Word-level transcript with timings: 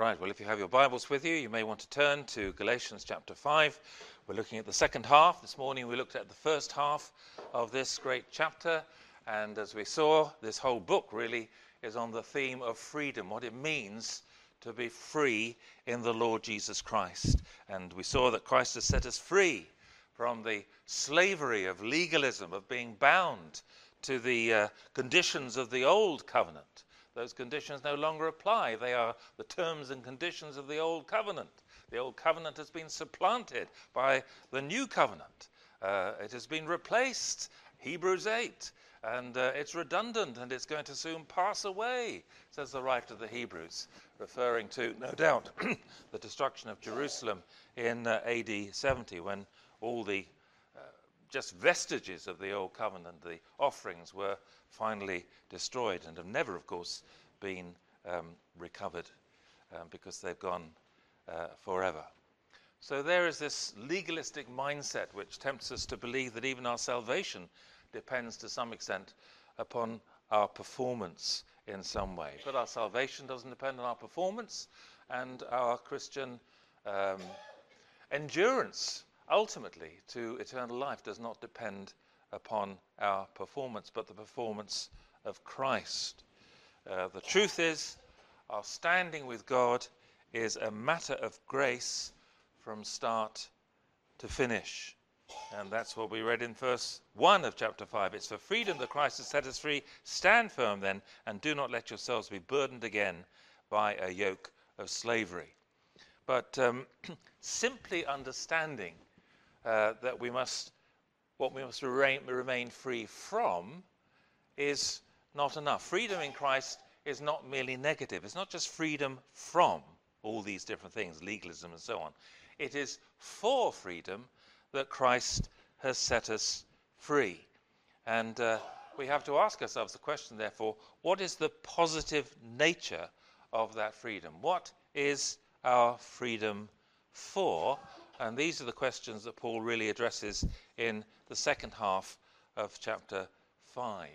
Right, 0.00 0.18
well, 0.18 0.30
if 0.30 0.40
you 0.40 0.46
have 0.46 0.58
your 0.58 0.66
Bibles 0.66 1.10
with 1.10 1.26
you, 1.26 1.34
you 1.34 1.50
may 1.50 1.62
want 1.62 1.80
to 1.80 1.88
turn 1.90 2.24
to 2.28 2.54
Galatians 2.54 3.04
chapter 3.04 3.34
5. 3.34 3.78
We're 4.26 4.34
looking 4.34 4.56
at 4.56 4.64
the 4.64 4.72
second 4.72 5.04
half. 5.04 5.42
This 5.42 5.58
morning 5.58 5.86
we 5.86 5.94
looked 5.94 6.16
at 6.16 6.26
the 6.26 6.34
first 6.34 6.72
half 6.72 7.12
of 7.52 7.70
this 7.70 7.98
great 7.98 8.24
chapter, 8.32 8.82
and 9.26 9.58
as 9.58 9.74
we 9.74 9.84
saw, 9.84 10.30
this 10.40 10.56
whole 10.56 10.80
book 10.80 11.10
really 11.12 11.50
is 11.82 11.96
on 11.96 12.12
the 12.12 12.22
theme 12.22 12.62
of 12.62 12.78
freedom, 12.78 13.28
what 13.28 13.44
it 13.44 13.52
means 13.52 14.22
to 14.62 14.72
be 14.72 14.88
free 14.88 15.54
in 15.86 16.00
the 16.00 16.14
Lord 16.14 16.42
Jesus 16.42 16.80
Christ. 16.80 17.42
And 17.68 17.92
we 17.92 18.02
saw 18.02 18.30
that 18.30 18.42
Christ 18.42 18.76
has 18.76 18.84
set 18.84 19.04
us 19.04 19.18
free 19.18 19.68
from 20.14 20.42
the 20.42 20.64
slavery 20.86 21.66
of 21.66 21.82
legalism, 21.82 22.54
of 22.54 22.66
being 22.68 22.94
bound 22.94 23.60
to 24.00 24.18
the 24.18 24.54
uh, 24.54 24.68
conditions 24.94 25.58
of 25.58 25.68
the 25.68 25.84
old 25.84 26.26
covenant 26.26 26.84
those 27.14 27.32
conditions 27.32 27.82
no 27.84 27.94
longer 27.94 28.26
apply. 28.26 28.76
They 28.76 28.94
are 28.94 29.14
the 29.36 29.44
terms 29.44 29.90
and 29.90 30.02
conditions 30.02 30.56
of 30.56 30.68
the 30.68 30.78
Old 30.78 31.06
Covenant. 31.06 31.62
The 31.90 31.98
Old 31.98 32.16
Covenant 32.16 32.56
has 32.56 32.70
been 32.70 32.88
supplanted 32.88 33.68
by 33.92 34.22
the 34.50 34.62
New 34.62 34.86
Covenant. 34.86 35.48
Uh, 35.82 36.12
it 36.20 36.32
has 36.32 36.46
been 36.46 36.66
replaced, 36.66 37.50
Hebrews 37.78 38.26
8, 38.26 38.70
and 39.02 39.36
uh, 39.36 39.52
it's 39.54 39.74
redundant 39.74 40.38
and 40.38 40.52
it's 40.52 40.66
going 40.66 40.84
to 40.84 40.94
soon 40.94 41.24
pass 41.24 41.64
away, 41.64 42.22
says 42.50 42.70
the 42.70 42.82
writer 42.82 43.14
of 43.14 43.20
the 43.20 43.26
Hebrews, 43.26 43.88
referring 44.18 44.68
to, 44.68 44.94
no 45.00 45.10
doubt, 45.12 45.48
the 46.12 46.18
destruction 46.18 46.68
of 46.68 46.80
Jerusalem 46.80 47.42
in 47.76 48.06
uh, 48.06 48.20
AD 48.24 48.74
70 48.74 49.20
when 49.20 49.46
all 49.80 50.04
the 50.04 50.26
just 51.30 51.56
vestiges 51.56 52.26
of 52.26 52.38
the 52.38 52.52
Old 52.52 52.74
Covenant, 52.74 53.22
the 53.22 53.38
offerings, 53.58 54.12
were 54.12 54.36
finally 54.68 55.24
destroyed 55.48 56.02
and 56.06 56.16
have 56.16 56.26
never, 56.26 56.56
of 56.56 56.66
course, 56.66 57.02
been 57.40 57.74
um, 58.08 58.26
recovered 58.58 59.06
um, 59.74 59.86
because 59.90 60.20
they've 60.20 60.38
gone 60.38 60.70
uh, 61.28 61.48
forever. 61.56 62.04
So 62.80 63.02
there 63.02 63.26
is 63.26 63.38
this 63.38 63.74
legalistic 63.76 64.48
mindset 64.50 65.12
which 65.12 65.38
tempts 65.38 65.70
us 65.70 65.84
to 65.86 65.96
believe 65.96 66.32
that 66.34 66.44
even 66.44 66.66
our 66.66 66.78
salvation 66.78 67.48
depends 67.92 68.36
to 68.38 68.48
some 68.48 68.72
extent 68.72 69.14
upon 69.58 70.00
our 70.30 70.48
performance 70.48 71.44
in 71.66 71.82
some 71.82 72.16
way. 72.16 72.32
But 72.44 72.54
our 72.54 72.66
salvation 72.66 73.26
doesn't 73.26 73.50
depend 73.50 73.78
on 73.78 73.84
our 73.84 73.94
performance, 73.94 74.68
and 75.10 75.42
our 75.50 75.76
Christian 75.76 76.40
um, 76.86 77.20
endurance 78.10 79.04
ultimately 79.30 79.92
to 80.08 80.36
eternal 80.36 80.76
life 80.76 81.02
does 81.02 81.20
not 81.20 81.40
depend 81.40 81.94
upon 82.32 82.78
our 82.98 83.26
performance, 83.34 83.90
but 83.92 84.06
the 84.06 84.14
performance 84.14 84.90
of 85.24 85.42
Christ. 85.44 86.24
Uh, 86.88 87.08
the 87.08 87.20
truth 87.20 87.58
is, 87.58 87.96
our 88.48 88.64
standing 88.64 89.26
with 89.26 89.46
God 89.46 89.86
is 90.32 90.56
a 90.56 90.70
matter 90.70 91.14
of 91.14 91.38
grace 91.46 92.12
from 92.58 92.84
start 92.84 93.48
to 94.18 94.28
finish. 94.28 94.96
And 95.52 95.70
that's 95.70 95.96
what 95.96 96.10
we 96.10 96.22
read 96.22 96.42
in 96.42 96.54
verse 96.54 97.00
1 97.14 97.44
of 97.44 97.56
chapter 97.56 97.86
5. 97.86 98.14
It's 98.14 98.28
for 98.28 98.38
freedom 98.38 98.78
that 98.78 98.88
Christ 98.88 99.18
has 99.18 99.28
set 99.28 99.46
us 99.46 99.58
free. 99.58 99.82
Stand 100.04 100.50
firm 100.50 100.80
then, 100.80 101.02
and 101.26 101.40
do 101.40 101.54
not 101.54 101.70
let 101.70 101.90
yourselves 101.90 102.28
be 102.28 102.38
burdened 102.38 102.84
again 102.84 103.24
by 103.68 103.94
a 103.94 104.10
yoke 104.10 104.50
of 104.78 104.90
slavery. 104.90 105.54
But 106.26 106.58
um, 106.58 106.86
simply 107.40 108.04
understanding 108.06 108.94
uh, 109.64 109.94
that 110.02 110.20
we 110.20 110.30
must 110.30 110.72
what 111.40 111.54
we 111.54 111.62
must 111.62 111.82
remain, 111.82 112.20
remain 112.26 112.68
free 112.68 113.06
from 113.06 113.82
is 114.58 115.00
not 115.34 115.56
enough. 115.56 115.82
Freedom 115.82 116.20
in 116.20 116.32
Christ 116.32 116.80
is 117.06 117.22
not 117.22 117.48
merely 117.48 117.78
negative. 117.78 118.24
It's 118.24 118.34
not 118.34 118.50
just 118.50 118.68
freedom 118.68 119.18
from 119.32 119.80
all 120.22 120.42
these 120.42 120.64
different 120.64 120.92
things, 120.92 121.22
legalism 121.22 121.70
and 121.72 121.80
so 121.80 121.98
on. 121.98 122.12
It 122.58 122.74
is 122.74 122.98
for 123.16 123.72
freedom 123.72 124.26
that 124.72 124.90
Christ 124.90 125.48
has 125.78 125.96
set 125.96 126.28
us 126.28 126.64
free. 126.98 127.40
And 128.06 128.38
uh, 128.38 128.58
we 128.98 129.06
have 129.06 129.24
to 129.24 129.38
ask 129.38 129.62
ourselves 129.62 129.94
the 129.94 129.98
question, 129.98 130.36
therefore, 130.36 130.76
what 131.00 131.22
is 131.22 131.36
the 131.36 131.48
positive 131.62 132.34
nature 132.58 133.08
of 133.52 133.74
that 133.76 133.94
freedom? 133.94 134.34
What 134.42 134.70
is 134.94 135.38
our 135.64 135.96
freedom 135.96 136.68
for? 137.12 137.78
And 138.20 138.36
these 138.36 138.60
are 138.60 138.66
the 138.66 138.72
questions 138.72 139.24
that 139.24 139.36
Paul 139.36 139.62
really 139.62 139.88
addresses 139.88 140.44
in 140.76 141.06
the 141.28 141.34
second 141.34 141.72
half 141.72 142.18
of 142.54 142.78
chapter 142.78 143.26
5. 143.64 144.10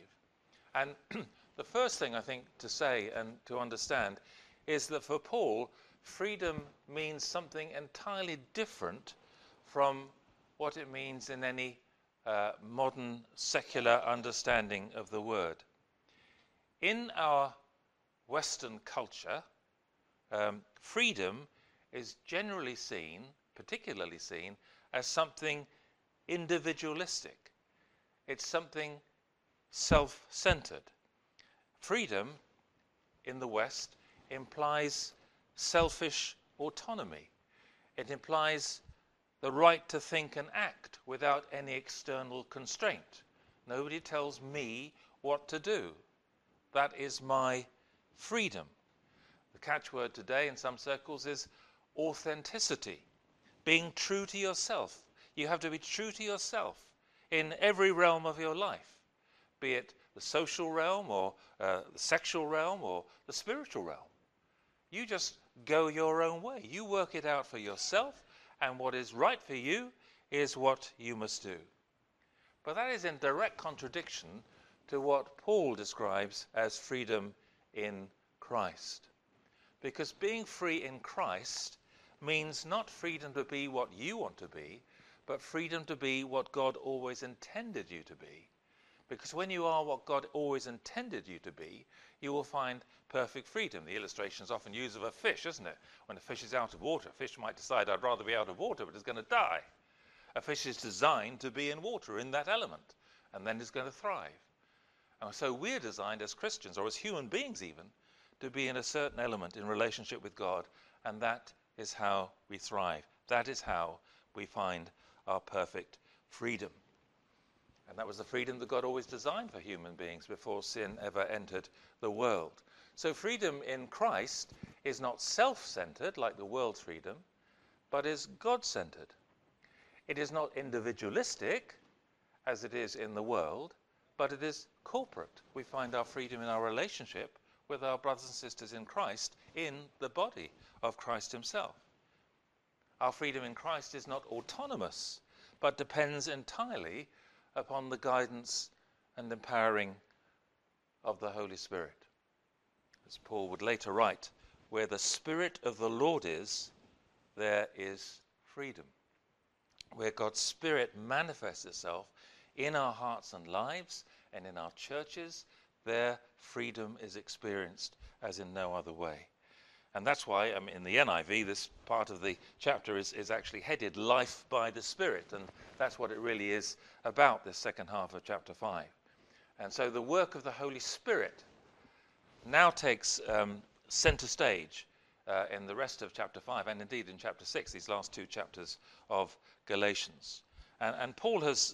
And 0.75 0.95
the 1.57 1.63
first 1.63 1.97
thing 1.97 2.13
I 2.13 2.21
think 2.21 2.43
to 2.59 2.69
say 2.69 3.09
and 3.15 3.43
to 3.47 3.57
understand 3.57 4.17
is 4.67 4.85
that 4.87 5.03
for 5.03 5.17
Paul, 5.17 5.71
freedom 6.03 6.61
means 6.87 7.25
something 7.25 7.71
entirely 7.71 8.37
different 8.53 9.15
from 9.65 10.03
what 10.57 10.77
it 10.77 10.91
means 10.91 11.31
in 11.31 11.43
any 11.43 11.79
uh, 12.27 12.51
modern 12.61 13.25
secular 13.33 14.03
understanding 14.05 14.91
of 14.93 15.09
the 15.09 15.21
word. 15.21 15.57
In 16.83 17.11
our 17.15 17.55
Western 18.27 18.77
culture, 18.85 19.41
um, 20.31 20.61
freedom 20.79 21.47
is 21.91 22.17
generally 22.23 22.75
seen, 22.75 23.23
particularly 23.55 24.19
seen, 24.19 24.57
as 24.93 25.07
something 25.07 25.65
individualistic. 26.27 27.51
It's 28.27 28.47
something 28.47 28.99
self 29.71 30.25
centered. 30.29 30.91
Freedom 31.79 32.39
in 33.25 33.39
the 33.39 33.47
West 33.47 33.95
implies 34.29 35.13
selfish 35.55 36.35
autonomy, 36.59 37.29
it 37.97 38.11
implies 38.11 38.81
the 39.41 39.51
right 39.51 39.87
to 39.89 39.99
think 39.99 40.35
and 40.35 40.49
act 40.53 40.99
without 41.05 41.45
any 41.51 41.73
external 41.73 42.43
constraint. 42.45 43.23
Nobody 43.67 43.99
tells 43.99 44.41
me 44.41 44.93
what 45.21 45.47
to 45.49 45.59
do. 45.59 45.93
That 46.73 46.95
is 46.97 47.21
my 47.21 47.65
freedom. 48.15 48.67
The 49.53 49.59
catchword 49.59 50.13
today 50.13 50.47
in 50.47 50.57
some 50.57 50.77
circles 50.77 51.25
is 51.25 51.47
authenticity, 51.97 53.03
being 53.65 53.91
true 53.95 54.25
to 54.27 54.37
yourself, 54.37 55.03
you 55.35 55.47
have 55.47 55.59
to 55.59 55.69
be 55.69 55.77
true 55.77 56.11
to 56.11 56.23
yourself 56.23 56.77
in 57.31 57.53
every 57.59 57.91
realm 57.91 58.25
of 58.25 58.39
your 58.39 58.55
life, 58.55 58.93
be 59.59 59.73
it 59.73 59.93
the 60.13 60.21
social 60.21 60.71
realm 60.71 61.11
or 61.11 61.33
uh, 61.59 61.81
the 61.91 61.99
sexual 61.99 62.47
realm 62.47 62.81
or 62.81 63.03
the 63.27 63.33
spiritual 63.33 63.83
realm. 63.83 64.07
You 64.91 65.05
just 65.05 65.35
go 65.65 65.89
your 65.89 66.23
own 66.23 66.41
way. 66.41 66.61
You 66.63 66.85
work 66.85 67.15
it 67.15 67.25
out 67.25 67.45
for 67.45 67.57
yourself, 67.57 68.23
and 68.61 68.79
what 68.79 68.95
is 68.95 69.13
right 69.13 69.41
for 69.41 69.55
you 69.55 69.91
is 70.31 70.55
what 70.55 70.89
you 70.97 71.15
must 71.15 71.43
do. 71.43 71.57
But 72.63 72.75
that 72.75 72.91
is 72.91 73.05
in 73.05 73.17
direct 73.17 73.57
contradiction 73.57 74.29
to 74.87 75.01
what 75.01 75.37
Paul 75.37 75.75
describes 75.75 76.47
as 76.53 76.77
freedom 76.77 77.33
in 77.73 78.07
Christ. 78.39 79.09
Because 79.81 80.13
being 80.13 80.45
free 80.45 80.83
in 80.83 80.99
Christ 80.99 81.77
means 82.21 82.65
not 82.65 82.89
freedom 82.89 83.33
to 83.33 83.43
be 83.43 83.67
what 83.67 83.93
you 83.93 84.17
want 84.17 84.37
to 84.37 84.47
be, 84.47 84.81
but 85.25 85.41
freedom 85.41 85.85
to 85.85 85.95
be 85.95 86.23
what 86.23 86.51
God 86.51 86.77
always 86.77 87.23
intended 87.23 87.89
you 87.89 88.03
to 88.03 88.15
be. 88.15 88.47
Because 89.07 89.33
when 89.33 89.49
you 89.49 89.65
are 89.65 89.83
what 89.83 90.05
God 90.05 90.25
always 90.33 90.65
intended 90.67 91.27
you 91.27 91.39
to 91.39 91.51
be, 91.51 91.85
you 92.21 92.33
will 92.33 92.43
find 92.43 92.83
perfect 93.09 93.47
freedom. 93.47 93.85
The 93.85 93.95
illustration 93.95 94.43
is 94.43 94.51
often 94.51 94.73
used 94.73 94.95
of 94.95 95.03
a 95.03 95.11
fish, 95.11 95.45
isn't 95.45 95.67
it? 95.67 95.77
When 96.07 96.17
a 96.17 96.21
fish 96.21 96.43
is 96.43 96.53
out 96.53 96.73
of 96.73 96.81
water, 96.81 97.09
a 97.09 97.13
fish 97.13 97.37
might 97.37 97.55
decide, 97.55 97.87
I'd 97.87 98.01
rather 98.01 98.23
be 98.23 98.35
out 98.35 98.49
of 98.49 98.57
water, 98.57 98.85
but 98.85 98.95
it's 98.95 99.03
going 99.03 99.17
to 99.17 99.29
die. 99.29 99.61
A 100.35 100.41
fish 100.41 100.65
is 100.65 100.77
designed 100.77 101.39
to 101.41 101.51
be 101.51 101.69
in 101.69 101.81
water, 101.81 102.17
in 102.17 102.31
that 102.31 102.47
element, 102.47 102.95
and 103.33 103.45
then 103.45 103.61
it's 103.61 103.69
going 103.69 103.85
to 103.85 103.91
thrive. 103.91 104.31
And 105.21 105.33
so 105.33 105.53
we're 105.53 105.79
designed 105.79 106.21
as 106.21 106.33
Christians, 106.33 106.77
or 106.77 106.87
as 106.87 106.95
human 106.95 107.27
beings 107.27 107.63
even, 107.63 107.85
to 108.39 108.49
be 108.49 108.67
in 108.67 108.77
a 108.77 108.83
certain 108.83 109.19
element 109.19 109.55
in 109.55 109.65
relationship 109.65 110.21
with 110.23 110.35
God, 110.35 110.67
and 111.05 111.21
that 111.21 111.53
is 111.77 111.93
how 111.93 112.31
we 112.49 112.57
thrive. 112.57 113.05
That 113.27 113.47
is 113.47 113.61
how 113.61 113.99
we 114.35 114.45
find 114.45 114.89
our 115.27 115.39
perfect 115.39 115.97
freedom. 116.29 116.71
And 117.87 117.97
that 117.97 118.07
was 118.07 118.17
the 118.17 118.23
freedom 118.23 118.59
that 118.59 118.67
God 118.67 118.83
always 118.83 119.05
designed 119.05 119.51
for 119.51 119.59
human 119.59 119.95
beings 119.95 120.25
before 120.27 120.63
sin 120.63 120.97
ever 121.01 121.23
entered 121.23 121.69
the 122.01 122.11
world. 122.11 122.63
So, 122.95 123.13
freedom 123.13 123.61
in 123.63 123.87
Christ 123.87 124.53
is 124.83 125.01
not 125.01 125.21
self 125.21 125.63
centered 125.65 126.17
like 126.17 126.37
the 126.37 126.45
world's 126.45 126.79
freedom, 126.79 127.17
but 127.89 128.05
is 128.05 128.27
God 128.39 128.63
centered. 128.63 129.13
It 130.07 130.17
is 130.17 130.31
not 130.31 130.55
individualistic 130.55 131.75
as 132.47 132.63
it 132.63 132.73
is 132.73 132.95
in 132.95 133.13
the 133.13 133.23
world, 133.23 133.73
but 134.17 134.31
it 134.31 134.43
is 134.43 134.67
corporate. 134.83 135.41
We 135.53 135.63
find 135.63 135.93
our 135.95 136.05
freedom 136.05 136.41
in 136.41 136.47
our 136.47 136.63
relationship 136.63 137.37
with 137.67 137.83
our 137.83 137.97
brothers 137.97 138.25
and 138.25 138.33
sisters 138.33 138.73
in 138.73 138.85
Christ 138.85 139.35
in 139.55 139.75
the 139.99 140.09
body 140.09 140.51
of 140.83 140.97
Christ 140.97 141.31
Himself. 141.31 141.75
Our 143.01 143.11
freedom 143.11 143.43
in 143.43 143.55
Christ 143.55 143.95
is 143.95 144.07
not 144.07 144.25
autonomous, 144.27 145.19
but 145.59 145.77
depends 145.77 146.27
entirely 146.27 147.07
upon 147.55 147.89
the 147.89 147.97
guidance 147.97 148.69
and 149.17 149.31
empowering 149.31 149.95
of 151.03 151.19
the 151.19 151.29
Holy 151.29 151.57
Spirit. 151.57 152.05
As 153.07 153.17
Paul 153.23 153.49
would 153.49 153.61
later 153.61 153.91
write, 153.91 154.29
where 154.69 154.87
the 154.87 154.99
Spirit 154.99 155.59
of 155.63 155.77
the 155.77 155.89
Lord 155.89 156.25
is, 156.25 156.71
there 157.35 157.67
is 157.75 158.19
freedom. 158.43 158.85
Where 159.93 160.11
God's 160.11 160.39
Spirit 160.39 160.97
manifests 160.97 161.65
itself 161.65 162.07
in 162.55 162.75
our 162.75 162.93
hearts 162.93 163.33
and 163.33 163.47
lives 163.47 164.05
and 164.33 164.45
in 164.45 164.57
our 164.57 164.71
churches, 164.71 165.45
there 165.85 166.19
freedom 166.39 166.97
is 167.01 167.15
experienced 167.15 167.95
as 168.21 168.39
in 168.39 168.53
no 168.53 168.73
other 168.73 168.91
way. 168.91 169.27
And 169.93 170.05
that's 170.05 170.27
why 170.27 170.47
in 170.47 170.83
the 170.83 170.97
NIV, 170.97 171.45
this 171.45 171.69
part 171.85 172.09
of 172.09 172.21
the 172.21 172.35
chapter 172.59 172.97
is, 172.97 173.13
is 173.13 173.31
actually 173.31 173.61
headed 173.61 173.95
Life 173.95 174.43
by 174.49 174.69
the 174.69 174.81
Spirit. 174.81 175.31
And 175.31 175.45
that's 175.77 175.97
what 175.97 176.11
it 176.11 176.17
really 176.17 176.51
is 176.51 176.75
about, 177.05 177.45
this 177.45 177.57
second 177.57 177.87
half 177.87 178.13
of 178.13 178.25
chapter 178.25 178.53
5. 178.53 178.85
And 179.59 179.71
so 179.71 179.89
the 179.89 180.01
work 180.01 180.35
of 180.35 180.43
the 180.43 180.51
Holy 180.51 180.79
Spirit 180.79 181.45
now 182.45 182.71
takes 182.71 183.21
um, 183.29 183.61
center 183.87 184.27
stage 184.27 184.85
uh, 185.27 185.45
in 185.49 185.65
the 185.65 185.75
rest 185.75 186.01
of 186.01 186.13
chapter 186.13 186.41
5 186.41 186.67
and 186.67 186.81
indeed 186.81 187.07
in 187.07 187.17
chapter 187.17 187.45
6, 187.45 187.71
these 187.71 187.87
last 187.87 188.11
two 188.11 188.25
chapters 188.25 188.77
of 189.09 189.35
Galatians. 189.65 190.41
And, 190.81 190.93
and 190.99 191.15
Paul 191.15 191.39
has 191.41 191.73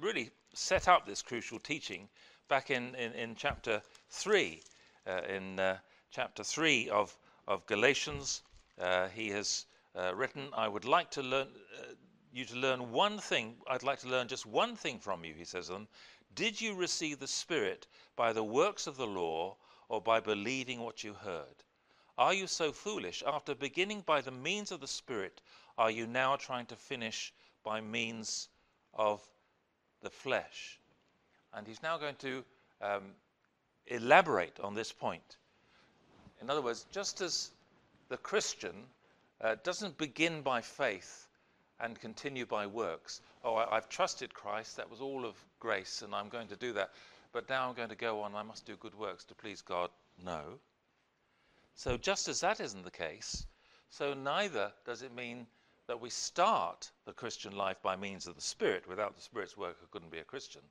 really 0.00 0.30
set 0.52 0.88
up 0.88 1.06
this 1.06 1.22
crucial 1.22 1.60
teaching 1.60 2.08
back 2.48 2.70
in, 2.70 2.94
in, 2.94 3.12
in 3.12 3.34
chapter 3.34 3.82
3. 4.10 4.60
Uh, 5.06 5.20
in 5.28 5.58
uh, 5.58 5.78
chapter 6.10 6.44
3 6.44 6.88
of 6.90 7.16
of 7.48 7.66
Galatians. 7.66 8.42
Uh, 8.78 9.08
he 9.08 9.28
has 9.30 9.66
uh, 9.96 10.14
written, 10.14 10.48
I 10.54 10.68
would 10.68 10.84
like 10.84 11.10
to 11.12 11.22
learn 11.22 11.48
uh, 11.78 11.94
you 12.32 12.44
to 12.46 12.56
learn 12.56 12.92
one 12.92 13.18
thing. 13.18 13.56
I'd 13.68 13.82
like 13.82 14.00
to 14.00 14.08
learn 14.08 14.28
just 14.28 14.46
one 14.46 14.76
thing 14.76 14.98
from 14.98 15.24
you, 15.24 15.34
he 15.34 15.44
says 15.44 15.66
to 15.66 15.72
them. 15.72 15.88
Did 16.34 16.60
you 16.60 16.74
receive 16.74 17.18
the 17.18 17.26
Spirit 17.26 17.86
by 18.16 18.32
the 18.32 18.44
works 18.44 18.86
of 18.86 18.96
the 18.96 19.06
law 19.06 19.56
or 19.88 20.00
by 20.00 20.20
believing 20.20 20.80
what 20.80 21.04
you 21.04 21.12
heard? 21.12 21.64
Are 22.16 22.32
you 22.32 22.46
so 22.46 22.72
foolish? 22.72 23.22
After 23.26 23.54
beginning 23.54 24.00
by 24.00 24.22
the 24.22 24.30
means 24.30 24.72
of 24.72 24.80
the 24.80 24.88
Spirit, 24.88 25.42
are 25.76 25.90
you 25.90 26.06
now 26.06 26.36
trying 26.36 26.66
to 26.66 26.76
finish 26.76 27.34
by 27.62 27.80
means 27.80 28.48
of 28.94 29.20
the 30.00 30.10
flesh? 30.10 30.78
And 31.54 31.66
he's 31.66 31.82
now 31.82 31.98
going 31.98 32.16
to 32.16 32.44
um, 32.80 33.02
elaborate 33.86 34.58
on 34.60 34.74
this 34.74 34.92
point. 34.92 35.36
In 36.40 36.50
other 36.50 36.62
words, 36.62 36.86
just 36.92 37.20
as 37.20 37.50
the 38.08 38.16
Christian 38.16 38.74
uh, 39.40 39.56
doesn't 39.62 39.98
begin 39.98 40.42
by 40.42 40.60
faith 40.60 41.28
and 41.80 41.98
continue 42.00 42.46
by 42.46 42.66
works, 42.66 43.20
oh, 43.44 43.56
I, 43.56 43.74
have 43.74 43.88
trusted 43.88 44.34
Christ, 44.34 44.76
that 44.76 44.90
was 44.90 45.00
all 45.00 45.24
of 45.24 45.36
grace, 45.60 46.02
and 46.02 46.14
I'm 46.14 46.28
going 46.28 46.48
to 46.48 46.56
do 46.56 46.72
that, 46.72 46.90
but 47.32 47.48
now 47.48 47.68
I'm 47.68 47.74
going 47.74 47.88
to 47.90 47.94
go 47.94 48.20
on, 48.22 48.34
I 48.34 48.42
must 48.42 48.66
do 48.66 48.76
good 48.76 48.94
works 48.94 49.24
to 49.24 49.34
please 49.34 49.62
God. 49.62 49.90
No. 50.24 50.58
So, 51.74 51.96
just 51.96 52.28
as 52.28 52.40
that 52.40 52.60
isn't 52.60 52.84
the 52.84 52.90
case, 52.90 53.46
so 53.90 54.14
neither 54.14 54.72
does 54.84 55.02
it 55.02 55.14
mean 55.14 55.46
that 55.86 56.00
we 56.00 56.10
start 56.10 56.90
the 57.04 57.12
Christian 57.12 57.56
life 57.56 57.80
by 57.82 57.96
means 57.96 58.26
of 58.26 58.34
the 58.34 58.40
Spirit. 58.40 58.88
Without 58.88 59.14
the 59.14 59.22
Spirit's 59.22 59.56
work, 59.56 59.76
I 59.82 59.86
couldn't 59.90 60.10
be 60.10 60.18
a 60.18 60.24
Christian. 60.24 60.62